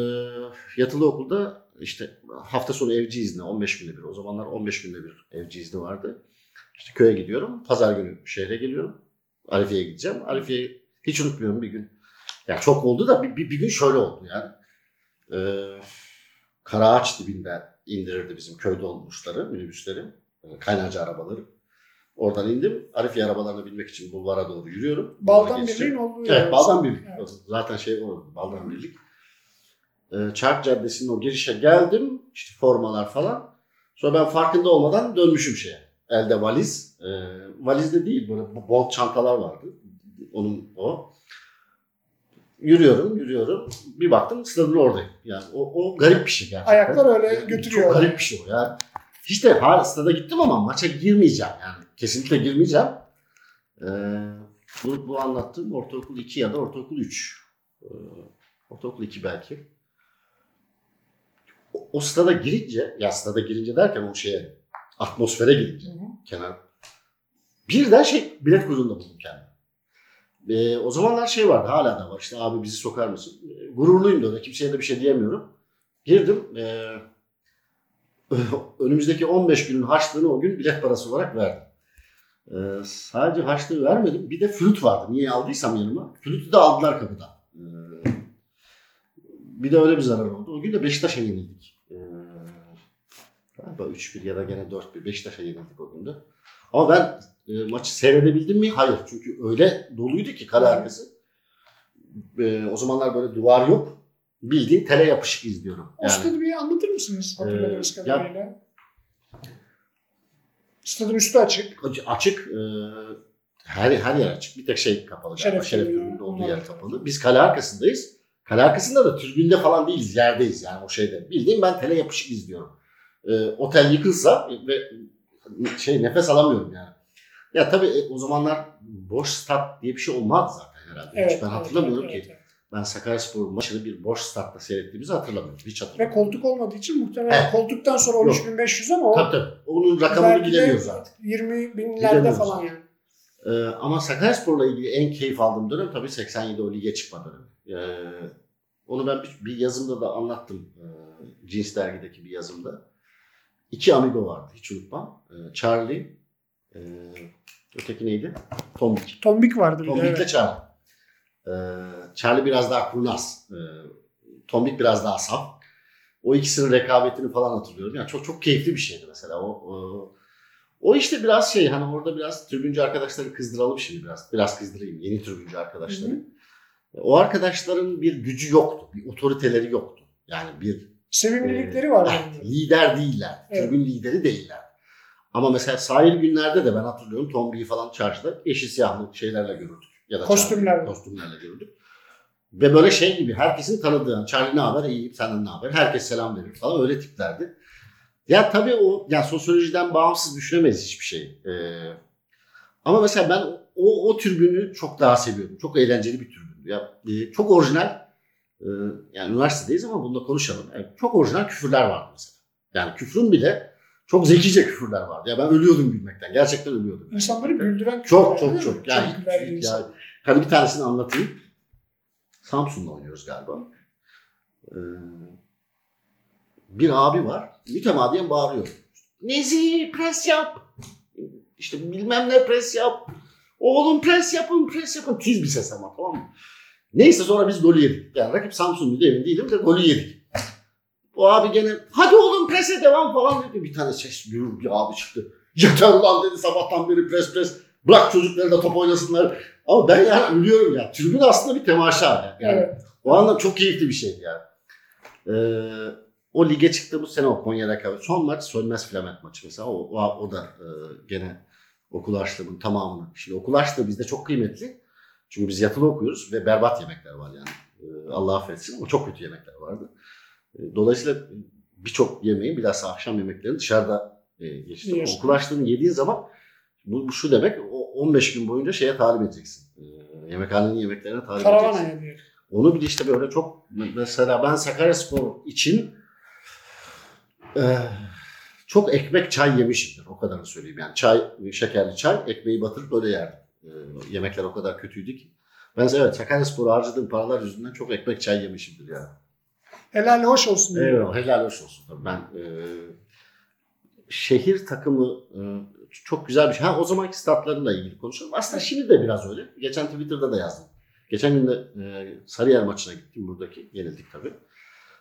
yatılı 0.82 1.08
okulda 1.08 1.68
işte 1.80 2.12
hafta 2.44 2.74
sonu 2.74 2.94
evci 2.94 3.22
izni 3.22 3.44
15 3.44 3.80
günde 3.80 3.98
bir. 3.98 4.04
O 4.04 4.14
zamanlar 4.14 4.46
15 4.46 4.82
günde 4.82 4.98
bir 5.04 5.28
evci 5.32 5.62
izni 5.62 5.82
vardı. 5.82 6.22
İşte 6.78 6.92
köye 6.96 7.14
gidiyorum. 7.14 7.64
Pazar 7.64 8.00
günü 8.00 8.18
şehre 8.26 8.56
geliyorum. 8.58 9.02
Arifiye'ye 9.48 9.88
gideceğim. 9.88 10.18
Arifiye'yi 10.26 10.82
hiç 11.04 11.22
unutmuyorum 11.22 11.62
bir 11.62 11.68
gün. 11.68 11.97
Yani 12.48 12.60
çok 12.62 12.86
oldu 12.86 13.08
da 13.08 13.24
bir, 13.24 13.36
bir, 13.36 13.50
bir 13.50 13.60
gün 13.60 13.70
şöyle 13.70 13.98
oldu 13.98 14.28
yani. 14.30 14.52
E, 15.34 15.40
Karaağaç 16.64 17.20
dibinde 17.20 17.64
indirirdi 17.86 18.38
bizim 18.38 18.58
köy 18.58 18.82
dolmuşları, 18.82 19.46
minibüsleri. 19.46 20.06
e, 20.44 20.60
Kaynarca 20.60 21.02
arabaları. 21.04 21.40
Oradan 22.16 22.50
indim. 22.50 22.90
Arifiye 22.94 23.26
arabalarına 23.26 23.66
binmek 23.66 23.90
için 23.90 24.12
bulvara 24.12 24.50
doğru 24.50 24.70
yürüyorum. 24.70 25.18
Baldan 25.22 25.62
geçeceğim. 25.62 25.94
birliğin 25.94 26.10
olduğu 26.10 26.26
yer. 26.26 26.42
Evet, 26.42 26.52
Baldan 26.52 26.84
Birlik. 26.84 27.04
Evet. 27.18 27.30
Zaten 27.48 27.78
şey 27.78 28.04
o, 28.04 28.26
Baldan 28.36 28.72
Birlik. 28.72 28.96
Ee, 30.12 30.34
Çark 30.34 30.64
Caddesi'nin 30.66 31.10
o 31.10 31.22
girişe 31.22 31.54
geldim. 31.54 32.22
İşte 32.34 32.60
formalar 32.60 33.10
falan. 33.10 33.54
Sonra 33.96 34.14
ben 34.14 34.26
farkında 34.26 34.70
olmadan 34.70 35.16
dönmüşüm 35.16 35.56
şeye. 35.56 35.80
Elde 36.10 36.42
valiz. 36.42 36.98
Ee, 37.02 37.08
valizde 37.60 38.06
değil 38.06 38.30
böyle 38.30 38.68
bol 38.68 38.90
çantalar 38.90 39.38
vardı. 39.38 39.66
Onun 40.34 40.70
o. 40.76 41.14
Yürüyorum, 42.60 43.18
yürüyorum. 43.18 43.70
Bir 43.86 44.12
baktım 44.12 44.46
stadın 44.46 44.76
oradayım. 44.76 45.10
Yani 45.24 45.44
o, 45.54 45.84
o 45.84 45.98
garip 45.98 46.26
bir 46.26 46.32
şey 46.32 46.50
gerçekten. 46.50 46.74
Ayaklar 46.74 47.16
öyle 47.16 47.34
Yani 47.34 47.48
götürüyor. 47.48 47.84
Çok 47.84 47.94
garip 47.94 48.18
bir 48.18 48.24
şey 48.24 48.42
o 48.48 48.50
yani. 48.50 48.80
Hiç 49.24 49.44
de 49.44 49.62
stada 49.86 50.12
gittim 50.12 50.42
ama 50.42 50.62
maça 50.62 50.88
girmeyeceğim 50.88 51.54
yani. 51.62 51.86
Kesinlikle 51.98 52.38
girmeyeceğim. 52.38 52.88
Ee, 53.82 53.88
bu, 54.84 55.08
bu 55.08 55.22
anlattığım 55.22 55.74
ortaokul 55.74 56.18
2 56.18 56.40
ya 56.40 56.54
da 56.54 56.58
ortaokul 56.58 56.98
3. 56.98 57.42
Ee, 57.82 57.88
ortaokul 58.70 59.04
2 59.04 59.24
belki. 59.24 59.68
O, 61.74 61.90
o 61.94 62.00
stada 62.00 62.32
girince, 62.32 62.98
ya 63.00 63.12
stada 63.12 63.40
girince 63.40 63.76
derken 63.76 64.02
o 64.02 64.16
şeye, 64.16 64.58
atmosfere 65.00 65.54
girince 65.54 65.88
Hı 65.88 65.92
hı. 65.92 66.24
kenar. 66.26 66.58
Birden 67.70 68.04
şey 68.04 68.38
bilet 68.42 68.68
kuyruğunda 68.68 68.96
buldum 68.96 69.18
kendimi. 69.24 69.47
Ee, 70.50 70.78
o 70.78 70.92
zamanlar 70.92 71.28
şey 71.28 71.50
vardı 71.50 71.68
hala 71.68 72.00
da 72.00 72.10
var 72.10 72.20
işte 72.20 72.38
abi 72.40 72.64
bizi 72.64 72.78
sokar 72.78 73.08
mısın? 73.08 73.34
Ee, 73.50 73.68
gururluyum 73.68 74.24
da 74.24 74.42
kimseye 74.42 74.74
de 74.74 74.80
bir 74.80 74.84
şey 74.84 75.00
diyemiyorum. 75.00 75.52
Girdim. 76.06 76.44
Ee, 76.58 76.96
önümüzdeki 78.80 79.26
15 79.26 79.68
günün 79.68 79.82
harçlığını 79.82 80.34
o 80.34 80.40
gün 80.40 80.60
bilet 80.60 80.82
parası 80.82 81.10
olarak 81.10 81.36
verdim. 81.36 81.64
Ee, 82.52 82.84
sadece 82.84 83.42
harçlığı 83.42 83.86
vermedim. 83.86 84.30
Bir 84.30 84.40
de 84.40 84.48
flüt 84.48 84.84
vardı. 84.84 85.14
Niye 85.14 85.32
aldıysam 85.32 85.76
yanıma. 85.76 86.14
Flütü 86.22 86.52
de 86.52 86.58
aldılar 86.58 87.00
kapıdan. 87.00 87.30
Ee, 87.56 87.64
bir 89.42 89.72
de 89.72 89.80
öyle 89.80 89.98
bir 89.98 90.02
zarar 90.02 90.26
oldu. 90.26 90.52
O 90.52 90.62
gün 90.62 90.74
de 90.74 90.84
Beşiktaş'a 90.84 91.22
yenildik. 91.22 91.78
Ee, 91.92 91.96
Galiba 93.58 93.84
3-1 93.84 94.28
ya 94.28 94.36
da 94.36 94.44
gene 94.44 94.62
4-1. 94.62 95.06
Beşiktaş'a 95.06 95.42
yenildik 95.42 95.80
o 95.80 95.92
günde. 95.92 96.12
Ama 96.74 96.90
ben 96.90 97.20
e, 97.54 97.64
maçı 97.64 97.96
seyredebildim 97.96 98.58
mi? 98.60 98.70
Hayır. 98.70 98.96
Çünkü 99.10 99.40
öyle 99.44 99.90
doluydu 99.98 100.32
ki 100.32 100.48
kale 100.48 100.66
arkası. 100.66 101.04
E, 102.40 102.66
o 102.66 102.78
zamanlar 102.78 103.16
böyle 103.16 103.36
duvar 103.36 103.68
yok. 103.68 103.98
Bildiğin 104.44 104.86
tele 104.86 105.04
yapışık 105.04 105.46
izliyorum. 105.46 105.94
O 105.98 106.08
stadı 106.08 106.42
bir 106.42 106.52
anlatır 106.54 106.90
mısınız 106.90 107.36
hatırladığınız 107.40 107.98
Ee, 107.98 108.02
kadarıyla? 108.02 108.62
Stadın 110.84 111.16
üstü 111.16 111.38
açık. 111.40 111.80
Açık- 112.06 112.48
e, 112.48 112.60
her 113.64 113.92
her 113.92 114.16
yer 114.16 114.32
açık. 114.32 114.58
Bir 114.58 114.66
tek 114.66 114.78
şey 114.78 115.06
kapalı. 115.06 115.36
galiba. 115.36 115.52
Şeref 115.52 115.64
Şeref 115.66 115.86
tribünü, 115.86 116.00
tribününde 116.02 116.24
olduğu 116.24 116.44
yer 116.48 116.66
kapalı. 116.66 117.06
Biz 117.06 117.20
kale 117.20 117.40
arkasındayız. 117.40 118.18
Kale 118.44 118.64
arkasında 118.64 119.06
da 119.06 119.16
tribünde 119.18 119.58
falan 119.58 119.88
değiliz. 119.88 120.16
Yerdeyiz 120.16 120.64
yani 120.64 120.86
o 120.86 120.90
şeyde. 120.90 121.30
Bildiğim 121.30 121.62
ben 121.62 121.80
tele 121.80 121.96
yapışık 121.96 122.32
izliyorum. 122.32 122.80
E, 123.28 123.46
otel 123.46 123.92
yıkılsa 123.94 124.50
ve 124.68 124.80
şey 125.78 126.04
nefes 126.04 126.30
alamıyorum 126.30 126.74
yani. 126.74 126.90
Ya 127.54 127.70
tabii 127.70 127.86
e, 127.88 128.10
o 128.10 128.18
zamanlar 128.18 128.66
boş 128.82 129.30
stat 129.30 129.82
diye 129.82 129.96
bir 129.96 130.00
şey 130.02 130.16
olmazdı 130.16 130.64
zaten 130.64 130.92
herhalde. 130.92 131.10
Hiç 131.10 131.18
Evet, 131.18 131.40
ben 131.42 131.48
evet, 131.48 131.58
hatırlamıyorum 131.58 132.10
evet, 132.10 132.24
ki. 132.24 132.30
evet. 132.32 132.42
Ben 132.74 132.84
Sakaryaspor 132.84 133.50
maçını 133.50 133.86
bir 133.86 134.04
boş 134.04 134.20
statta 134.22 134.60
seyrettiğimizi 134.60 135.14
hatırlamıyorum. 135.14 135.60
Hiç 135.66 135.82
Ve 135.82 135.86
hatırlamıyorum. 135.86 136.24
koltuk 136.24 136.46
olmadığı 136.46 136.76
için 136.76 137.00
muhtemelen 137.06 137.42
Evet. 137.42 137.52
koltuktan 137.52 137.98
sonra 137.98 138.18
13.500 138.18 138.94
ama 138.94 139.12
o 139.12 139.16
Tabii 139.16 139.32
tabii. 139.32 139.54
Onun 139.66 140.02
rakamını 140.02 140.46
bilemiyoruz 140.46 140.88
artık. 140.88 141.14
20 141.24 141.78
binlerde 141.78 142.32
falan 142.32 142.64
yani. 142.64 142.80
Ee, 143.46 143.66
ama 143.66 144.00
Sakaryaspor'la 144.00 144.66
ilgili 144.66 144.90
en 144.90 145.14
keyif 145.14 145.42
aldığım 145.42 145.70
dönem 145.70 145.92
tabii 145.92 146.10
87 146.10 146.62
o 146.62 146.74
lige 146.74 146.94
çıkma 146.94 147.26
dönemi. 147.26 147.82
Ee, 147.82 148.30
onu 148.88 149.08
ben 149.08 149.24
bir, 149.24 149.46
bir 149.46 149.58
yazımda 149.58 150.02
da 150.02 150.10
anlattım. 150.12 150.70
Ee, 150.78 151.48
Cins 151.48 151.76
dergideki 151.76 152.26
bir 152.26 152.30
yazımda. 152.30 152.82
İki 153.72 153.94
amigo 153.94 154.26
vardı 154.26 154.52
hiç 154.56 154.72
unutmam. 154.72 155.24
Ee, 155.30 155.54
Charlie, 155.54 156.18
e, 156.76 156.80
öteki 157.76 158.06
neydi? 158.06 158.34
Tombik. 158.78 159.20
Tombik 159.22 159.58
vardı 159.58 159.84
bir 159.84 159.88
de. 159.88 159.92
Tombik'le 159.92 160.18
Evet. 160.18 160.30
Charlie. 160.30 160.60
Ee, 161.48 161.52
Charlie 162.16 162.46
biraz 162.46 162.72
daha 162.72 162.92
kurnaz. 162.92 163.50
Ee, 163.52 163.56
Tombik 164.48 164.80
biraz 164.80 165.06
daha 165.06 165.20
saf. 165.20 165.58
O 166.24 166.36
ikisinin 166.36 166.72
rekabetini 166.72 167.32
falan 167.32 167.58
hatırlıyorum. 167.58 167.96
Yani 167.96 168.08
çok 168.08 168.26
çok 168.26 168.44
keyifli 168.44 168.72
bir 168.72 168.80
şeydi 168.80 169.06
mesela. 169.08 169.42
O, 169.42 169.50
o, 169.50 170.16
o 170.82 170.96
işte 170.96 171.24
biraz 171.24 171.54
şey 171.54 171.68
hani 171.68 171.96
orada 171.96 172.18
biraz 172.18 172.48
tribüncü 172.48 172.82
arkadaşları 172.82 173.34
kızdıralım 173.34 173.80
şimdi 173.80 174.04
biraz. 174.04 174.30
Biraz 174.34 174.60
kızdırayım 174.60 175.02
yeni 175.02 175.24
tribüncü 175.24 175.58
arkadaşları. 175.58 176.12
Hı 176.12 176.16
hı. 176.16 177.02
O 177.02 177.18
arkadaşların 177.18 178.02
bir 178.02 178.16
gücü 178.16 178.54
yoktu. 178.54 178.88
Bir 178.94 179.06
otoriteleri 179.06 179.72
yoktu. 179.72 180.04
Yani 180.28 180.62
bir 180.62 180.97
Sevimlilikleri 181.12 181.92
vardı. 181.92 182.10
eh, 182.14 182.28
onların. 182.28 182.46
lider 182.50 182.98
değiller. 182.98 183.36
Evet. 183.50 183.64
Tribün 183.70 183.86
lideri 183.86 184.24
değiller. 184.24 184.60
Ama 185.34 185.50
mesela 185.50 185.78
sahil 185.78 186.16
günlerde 186.16 186.66
de 186.66 186.76
ben 186.76 186.84
hatırlıyorum 186.84 187.32
Tombi'yi 187.32 187.66
falan 187.66 187.92
çarşıda 187.92 188.42
yeşil 188.46 188.68
siyahlı 188.68 189.16
şeylerle 189.16 189.54
görürdük. 189.54 189.90
Ya 190.10 190.20
da 190.20 190.26
Kostümlerle. 190.26 190.86
Kostümlerle 190.86 191.36
görürdük. 191.42 191.70
Ve 192.54 192.74
böyle 192.74 192.92
şey 192.92 193.18
gibi 193.18 193.34
herkesin 193.34 193.82
tanıdığı. 193.82 194.26
Charlie 194.26 194.56
ne 194.56 194.60
haber? 194.60 194.90
İyiyim 194.90 195.14
senden 195.14 195.46
ne 195.46 195.50
haber? 195.50 195.72
Herkes 195.72 196.04
selam 196.08 196.38
verir 196.38 196.56
falan 196.56 196.82
öyle 196.82 197.00
tiplerdi. 197.00 197.58
Ya 198.28 198.50
tabii 198.52 198.76
o 198.76 199.08
yani 199.10 199.26
sosyolojiden 199.26 199.94
bağımsız 199.94 200.36
düşünemeyiz 200.36 200.86
hiçbir 200.86 201.06
şey. 201.06 201.42
Ee, 201.46 201.94
ama 202.86 203.02
mesela 203.02 203.30
ben 203.30 203.42
o, 203.76 204.10
o 204.10 204.18
türbünü 204.18 204.74
çok 204.74 205.00
daha 205.00 205.16
seviyorum. 205.16 205.58
Çok 205.62 205.78
eğlenceli 205.78 206.22
bir 206.22 206.32
türbündü. 206.32 206.70
Ya, 206.70 206.92
e, 207.08 207.32
çok 207.32 207.52
orijinal. 207.52 208.07
E, 208.62 208.68
yani 209.14 209.32
üniversitedeyiz 209.32 209.86
ama 209.86 210.04
bunu 210.04 210.22
da 210.22 210.26
konuşalım. 210.26 210.66
Yani 210.74 210.86
çok 211.00 211.16
orijinal 211.16 211.48
küfürler 211.48 211.90
vardı 211.90 212.10
mesela. 212.12 212.38
Yani 212.74 212.96
küfrün 212.96 213.32
bile 213.32 213.74
çok 214.08 214.28
zekice 214.28 214.66
küfürler 214.66 215.02
vardı. 215.02 215.30
Ya 215.30 215.38
ben 215.38 215.48
ölüyordum 215.50 215.92
gülmekten. 215.92 216.34
Gerçekten 216.34 216.74
ölüyordum. 216.74 217.10
İnsanları 217.12 217.54
güldüren 217.54 218.02
Çok 218.02 218.40
küfürler, 218.40 218.62
çok 218.62 218.76
çok. 218.76 218.88
Yani, 218.88 219.14
çok 219.26 219.50
insan. 219.50 219.80
yani 219.82 219.92
hadi 220.24 220.40
bir 220.42 220.50
tanesini 220.50 220.84
anlatayım. 220.84 221.30
Samsun'da 222.42 222.92
oynuyoruz 222.92 223.26
galiba. 223.26 223.68
Ee, 224.72 224.76
bir 226.70 226.90
abi 227.08 227.26
var. 227.26 227.50
Mütemadiyen 227.70 228.30
bağırıyor. 228.30 228.68
Nezi 229.22 229.92
pres 229.96 230.28
yap. 230.28 230.62
İşte 231.58 231.92
bilmem 231.92 232.30
ne 232.30 232.46
pres 232.46 232.76
yap. 232.76 233.10
Oğlum 233.60 234.02
pres 234.02 234.34
yapın 234.34 234.68
pres 234.68 234.96
yapın. 234.96 235.20
Tiz 235.20 235.44
bir 235.44 235.48
ses 235.48 235.74
ama 235.74 235.96
tamam 235.96 236.16
mı? 236.16 236.30
Neyse 236.98 237.24
sonra 237.24 237.48
biz 237.48 237.62
golü 237.62 237.82
yedik. 237.82 238.16
Yani 238.16 238.34
rakip 238.34 238.54
Samsun'du 238.54 239.06
emin 239.06 239.26
değilim 239.26 239.52
de 239.52 239.56
golü 239.56 239.82
yedik. 239.82 240.18
O 241.16 241.28
abi 241.28 241.52
gene 241.54 241.70
hadi 241.92 242.16
oğlum 242.16 242.48
prese 242.48 242.84
devam 242.84 243.14
falan 243.14 243.44
dedi. 243.50 243.64
Bir 243.64 243.74
tane 243.74 243.94
ses 243.94 244.26
bir, 244.32 244.60
bir 244.60 244.68
abi 244.72 244.96
çıktı. 244.96 245.34
Yeter 245.56 245.90
lan 245.90 246.24
dedi 246.24 246.38
sabahtan 246.38 246.90
beri 246.90 247.08
pres 247.08 247.34
pres. 247.34 247.58
Bırak 247.88 248.12
çocukları 248.12 248.52
da 248.52 248.62
top 248.62 248.78
oynasınlar. 248.78 249.38
Ama 249.66 249.88
ben 249.88 250.06
yani 250.06 250.40
ölüyorum 250.40 250.76
ya. 250.76 250.92
Tribün 250.92 251.20
aslında 251.20 251.56
bir 251.60 251.66
temaşa. 251.66 252.38
Yani 252.42 252.60
Evet. 252.60 252.82
o 253.04 253.14
anlam 253.14 253.38
çok 253.38 253.58
keyifli 253.58 253.88
bir 253.88 253.94
şeydi 253.94 254.22
yani. 254.22 254.42
Ee, 255.28 255.96
o 256.34 256.50
lige 256.50 256.72
çıktığımız 256.72 257.12
sene 257.12 257.28
o 257.28 257.44
Konya 257.44 257.68
rekabet. 257.68 258.04
Son 258.04 258.26
maç 258.26 258.44
Sönmez 258.44 258.88
Filament 258.88 259.24
maçı 259.24 259.48
mesela. 259.48 259.68
O, 259.68 259.74
o, 259.74 260.18
o 260.20 260.32
da 260.32 260.44
e, 260.44 260.68
gene 261.10 261.46
okul 261.92 262.16
harçlığımın 262.18 262.60
tamamını. 262.60 263.08
Şimdi 263.16 263.38
okul 263.38 263.54
harçlığı 263.54 263.88
bizde 263.88 264.04
çok 264.04 264.26
kıymetli. 264.26 264.82
Çünkü 265.30 265.48
biz 265.48 265.62
yatılı 265.62 265.88
okuyoruz 265.88 266.34
ve 266.34 266.46
berbat 266.46 266.82
yemekler 266.82 267.14
var 267.14 267.32
yani. 267.34 267.50
Ee, 267.80 268.10
Allah 268.10 268.38
affetsin 268.38 268.78
ama 268.78 268.88
çok 268.88 269.06
kötü 269.06 269.24
yemekler 269.24 269.54
vardı. 269.54 269.92
Ee, 270.60 270.76
dolayısıyla 270.76 271.22
birçok 271.78 272.26
yemeği 272.26 272.58
bilhassa 272.58 272.94
akşam 272.94 273.18
yemeklerini 273.18 273.60
dışarıda 273.60 274.24
e. 274.40 274.46
Yiyorsun. 274.46 275.18
Okul 275.18 275.30
harçlığını 275.30 275.70
yediğin 275.70 275.92
zaman 275.92 276.24
bu, 276.86 277.08
bu 277.08 277.12
şu 277.12 277.32
demek 277.32 277.60
o 277.72 277.92
15 277.94 278.34
gün 278.34 278.48
boyunca 278.48 278.72
şeye 278.72 278.98
talim 278.98 279.22
edeceksin. 279.22 279.68
Ee, 279.78 279.84
yemekhanenin 280.32 280.80
yemeklerine 280.80 281.26
talim 281.26 281.48
edeceksin. 281.48 281.60
Karavanaya 281.60 282.02
diyor. 282.02 282.20
Onu 282.52 282.76
bile 282.76 282.86
işte 282.86 283.08
böyle 283.08 283.30
çok 283.30 283.68
mesela 283.96 284.44
ben 284.44 284.56
Sakaryaspor 284.56 285.36
için 285.46 285.96
e, 287.56 287.78
çok 288.68 288.94
ekmek 288.94 289.32
çay 289.32 289.60
yemişimdir. 289.60 290.10
O 290.10 290.20
kadarını 290.20 290.46
söyleyeyim. 290.46 290.80
Yani 290.80 290.96
çay, 290.96 291.22
şekerli 291.52 291.96
çay, 291.96 292.18
ekmeği 292.28 292.62
batırıp 292.62 292.92
böyle 292.92 293.10
yerdim. 293.10 293.40
E, 293.68 293.74
yemekler 294.12 294.44
o 294.44 294.54
kadar 294.54 294.78
kötüydü 294.78 295.16
ki. 295.16 295.32
Ben 295.78 295.88
evet 295.96 296.16
Sakaryaspor'a 296.16 296.74
harcadığım 296.74 297.10
paralar 297.10 297.42
yüzünden 297.42 297.74
çok 297.74 297.92
ekmek 297.92 298.22
çay 298.22 298.44
yemişimdir 298.44 298.94
yani. 298.94 299.08
Helal 299.92 300.24
hoş 300.24 300.48
olsun. 300.48 300.76
diyor. 300.76 300.88
Eyvallah 300.88 301.16
helal 301.16 301.46
hoş 301.46 301.62
olsun. 301.62 301.86
Tabii 301.88 302.06
Ben 302.06 302.16
e, 302.18 302.44
şehir 304.10 304.66
takımı 304.66 305.08
e, 305.36 305.40
çok 305.90 306.28
güzel 306.28 306.50
bir 306.50 306.54
şey. 306.54 306.66
Ha 306.66 306.80
o 306.80 306.84
zamanki 306.84 307.20
statlarıyla 307.20 307.74
ilgili 307.74 307.98
konuşalım. 307.98 308.32
Aslında 308.34 308.60
şimdi 308.60 308.90
de 308.90 309.02
biraz 309.04 309.30
öyle. 309.30 309.46
Geçen 309.62 309.86
Twitter'da 309.88 310.32
da 310.32 310.38
yazdım. 310.38 310.66
Geçen 311.10 311.34
gün 311.34 311.48
de 311.48 311.54
e, 311.84 312.14
Sarıyer 312.28 312.64
maçına 312.64 312.94
gittim 312.94 313.28
buradaki. 313.28 313.70
Yenildik 313.74 314.12
tabii. 314.12 314.34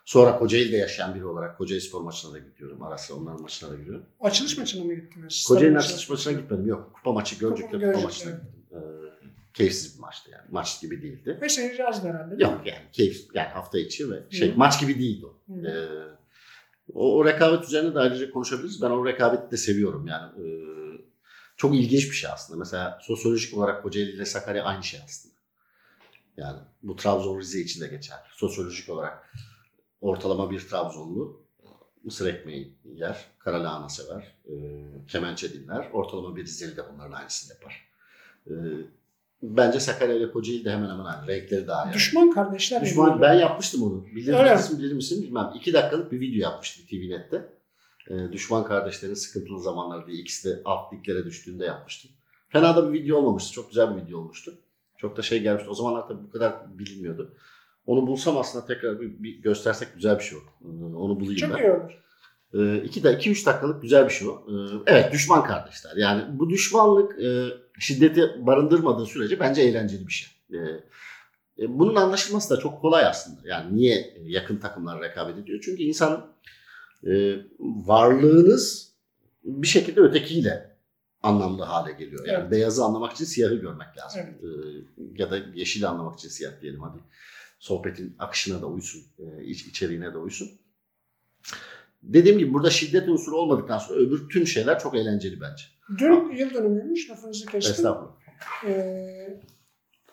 Sonra 0.05 0.39
Kocaeli'de 0.39 0.77
yaşayan 0.77 1.15
biri 1.15 1.27
olarak 1.27 1.59
Kocaeli 1.59 1.81
Spor 1.81 2.01
maçına 2.01 2.33
da 2.33 2.39
gidiyorum. 2.39 2.83
Ara 2.83 2.99
sıra 2.99 3.17
onların 3.19 3.43
maçına 3.43 3.71
da 3.71 3.77
gidiyorum. 3.77 4.07
Açılış 4.21 4.59
maçına 4.59 4.85
mı 4.85 4.95
gittiniz? 4.95 5.45
Kocaeli'nin 5.49 5.79
açılış 5.79 6.11
maçına 6.11 6.33
gitmedim. 6.33 6.67
Yok 6.67 6.91
kupa 6.95 7.13
maçı 7.13 7.39
Gölcük'te 7.39 7.67
kupa 7.67 7.79
Gölcük'te. 7.79 8.05
maçına 8.07 8.31
gittim. 8.31 8.56
E, 9.57 9.59
keyifsiz 9.59 9.95
bir 9.95 10.01
maçtı 10.01 10.31
yani. 10.31 10.45
Maç 10.51 10.81
gibi 10.81 11.03
değildi. 11.03 11.39
Ve 11.43 11.49
seyirci 11.49 11.87
azdı 11.87 12.09
herhalde. 12.09 12.45
Yok 12.45 12.61
yani 12.67 12.83
keyif 12.93 13.27
yani 13.35 13.49
hafta 13.49 13.79
içi 13.79 14.11
ve 14.11 14.23
şey 14.31 14.53
Hı. 14.53 14.57
maç 14.57 14.81
gibi 14.81 14.99
değildi 14.99 15.27
o. 15.27 15.53
Hı. 15.53 15.69
Ee, 15.69 15.73
o, 16.95 17.17
o 17.17 17.25
rekabet 17.25 17.65
üzerine 17.65 17.95
de 17.95 17.99
ayrıca 17.99 18.31
konuşabiliriz. 18.31 18.83
Ben 18.83 18.91
o 18.91 19.07
rekabeti 19.07 19.51
de 19.51 19.57
seviyorum 19.57 20.07
yani. 20.07 20.43
Ee, 20.43 20.47
çok 21.57 21.75
ilginç 21.75 22.11
bir 22.11 22.17
şey 22.17 22.31
aslında. 22.31 22.59
Mesela 22.59 22.99
sosyolojik 23.03 23.59
olarak 23.59 23.83
Kocaeli 23.83 24.11
ile 24.11 24.25
Sakarya 24.25 24.65
aynı 24.65 24.83
şey 24.85 25.01
aslında. 25.05 25.35
Yani 26.37 26.59
bu 26.83 26.97
Trabzon 26.97 27.41
Rize 27.41 27.61
için 27.61 27.81
de 27.81 27.87
geçer. 27.87 28.19
Sosyolojik 28.33 28.89
olarak 28.89 29.35
ortalama 30.01 30.51
bir 30.51 30.61
Trabzonlu 30.61 31.47
mısır 32.05 32.27
ekmeği 32.27 32.75
yer, 32.85 33.25
kara 33.39 33.65
lahana 33.65 33.89
sever, 33.89 34.35
e, 34.49 34.55
kemençe 35.09 35.53
dinler. 35.53 35.91
Ortalama 35.93 36.37
bir 36.37 36.45
Rizeli 36.45 36.77
de 36.77 36.83
bunların 36.93 37.13
aynısını 37.13 37.55
yapar. 37.55 37.89
E, 38.47 38.53
bence 39.57 39.81
Sakarya 39.81 40.15
ile 40.15 40.31
Kocaeli 40.31 40.65
de 40.65 40.71
hemen 40.71 40.89
hemen 40.91 41.05
aynı. 41.05 41.27
Renkleri 41.27 41.67
daha 41.67 41.85
yani. 41.85 41.95
Düşman 41.95 42.31
kardeşler. 42.31 42.83
Düşman 42.83 43.11
yani. 43.11 43.21
ben 43.21 43.35
yapmıştım 43.35 43.83
onu. 43.83 44.07
Bilir 44.07 44.33
Öyle 44.35 44.51
mi? 44.51 44.57
misin 44.57 44.79
bilir 44.79 44.93
misin 44.93 45.23
bilmem. 45.23 45.53
İki 45.55 45.73
dakikalık 45.73 46.13
bir 46.13 46.21
video 46.21 46.51
yapmıştım 46.51 46.87
TVNet'te. 46.91 47.49
Ee, 48.11 48.33
düşman 48.33 48.65
kardeşlerin 48.65 49.15
sıkıntılı 49.15 49.61
zamanları 49.63 50.07
diye 50.07 50.19
ikisi 50.19 50.49
de 50.49 50.63
alt 50.65 50.93
liglere 50.93 51.25
düştüğünde 51.25 51.65
yapmıştım. 51.65 52.11
Fena 52.49 52.77
da 52.77 52.93
bir 52.93 53.01
video 53.03 53.17
olmamıştı. 53.17 53.53
Çok 53.53 53.69
güzel 53.69 53.97
bir 53.97 54.03
video 54.03 54.19
olmuştu. 54.19 54.55
Çok 54.97 55.17
da 55.17 55.23
şey 55.23 55.43
gelmişti. 55.43 55.71
O 55.71 55.75
zamanlar 55.75 56.09
tabii 56.09 56.23
bu 56.23 56.31
kadar 56.31 56.79
bilinmiyordu. 56.79 57.35
Onu 57.87 58.07
bulsam 58.07 58.39
aslında 58.39 58.67
tekrar 58.67 59.01
bir, 59.01 59.23
bir 59.23 59.43
göstersek 59.43 59.95
güzel 59.95 60.19
bir 60.19 60.25
şey 60.25 60.39
olur. 60.39 60.47
Ee, 60.65 60.97
onu 60.97 61.21
bulayım 61.21 61.37
Çok 61.37 61.55
ben. 61.55 61.59
iyi 61.63 61.71
olur. 61.71 62.03
Ee, 62.59 62.77
iki 62.85 63.05
de 63.05 63.17
iki 63.17 63.31
üç 63.31 63.47
dakikalık 63.47 63.83
güzel 63.83 64.05
bir 64.05 64.13
şey 64.13 64.29
o. 64.29 64.47
Ee, 64.49 64.83
evet 64.87 65.13
düşman 65.13 65.45
kardeşler. 65.45 65.97
Yani 65.97 66.39
bu 66.39 66.51
düşmanlık 66.51 67.21
e, 67.21 67.47
şiddeti 67.79 68.47
barındırmadığı 68.47 69.07
sürece 69.07 69.41
bence 69.41 69.63
eğlenceli 69.63 70.07
bir 70.07 70.13
şey. 70.13 70.29
Ee, 70.53 70.57
e, 71.59 71.79
bunun 71.79 71.95
anlaşılması 71.95 72.57
da 72.57 72.61
çok 72.61 72.81
kolay 72.81 73.05
aslında. 73.07 73.41
Yani 73.49 73.77
niye 73.77 74.17
yakın 74.25 74.57
takımlar 74.57 75.03
rekabet 75.03 75.39
ediyor? 75.39 75.61
Çünkü 75.65 75.83
insan 75.83 76.27
e, 77.07 77.37
varlığınız 77.61 78.93
bir 79.45 79.67
şekilde 79.67 80.01
ötekiyle 80.01 80.77
anlamlı 81.23 81.63
hale 81.63 81.93
geliyor. 81.93 82.27
Yani 82.27 82.39
Evet. 82.41 82.51
beyazı 82.51 82.85
anlamak 82.85 83.13
için 83.13 83.25
siyahı 83.25 83.55
görmek 83.55 83.99
lazım. 83.99 84.21
Evet. 84.25 84.45
E, 84.45 85.23
ya 85.23 85.31
da 85.31 85.39
yeşili 85.55 85.87
anlamak 85.87 86.19
için 86.19 86.29
siyah 86.29 86.51
diyelim 86.61 86.81
hadi. 86.83 86.99
Sohbetin 87.59 88.17
akışına 88.19 88.63
da 88.63 88.67
uysun, 88.67 89.03
e, 89.19 89.45
iç, 89.45 89.67
içeriğine 89.67 90.15
de 90.15 90.19
uysun. 90.19 90.51
Dediğim 92.07 92.39
gibi 92.39 92.55
burada 92.55 92.71
şiddet 92.71 93.09
unsuru 93.09 93.37
olmadıktan 93.37 93.79
sonra 93.79 94.01
öbür 94.01 94.29
tüm 94.29 94.47
şeyler 94.47 94.79
çok 94.79 94.95
eğlenceli 94.95 95.41
bence. 95.41 95.65
Dün 95.99 96.37
yıl 96.37 96.55
dönümüymüş 96.55 97.11
lafınızı 97.11 97.47
kestim. 97.47 97.73
Estağfurullah. 97.73 98.13
Ee, 98.67 99.41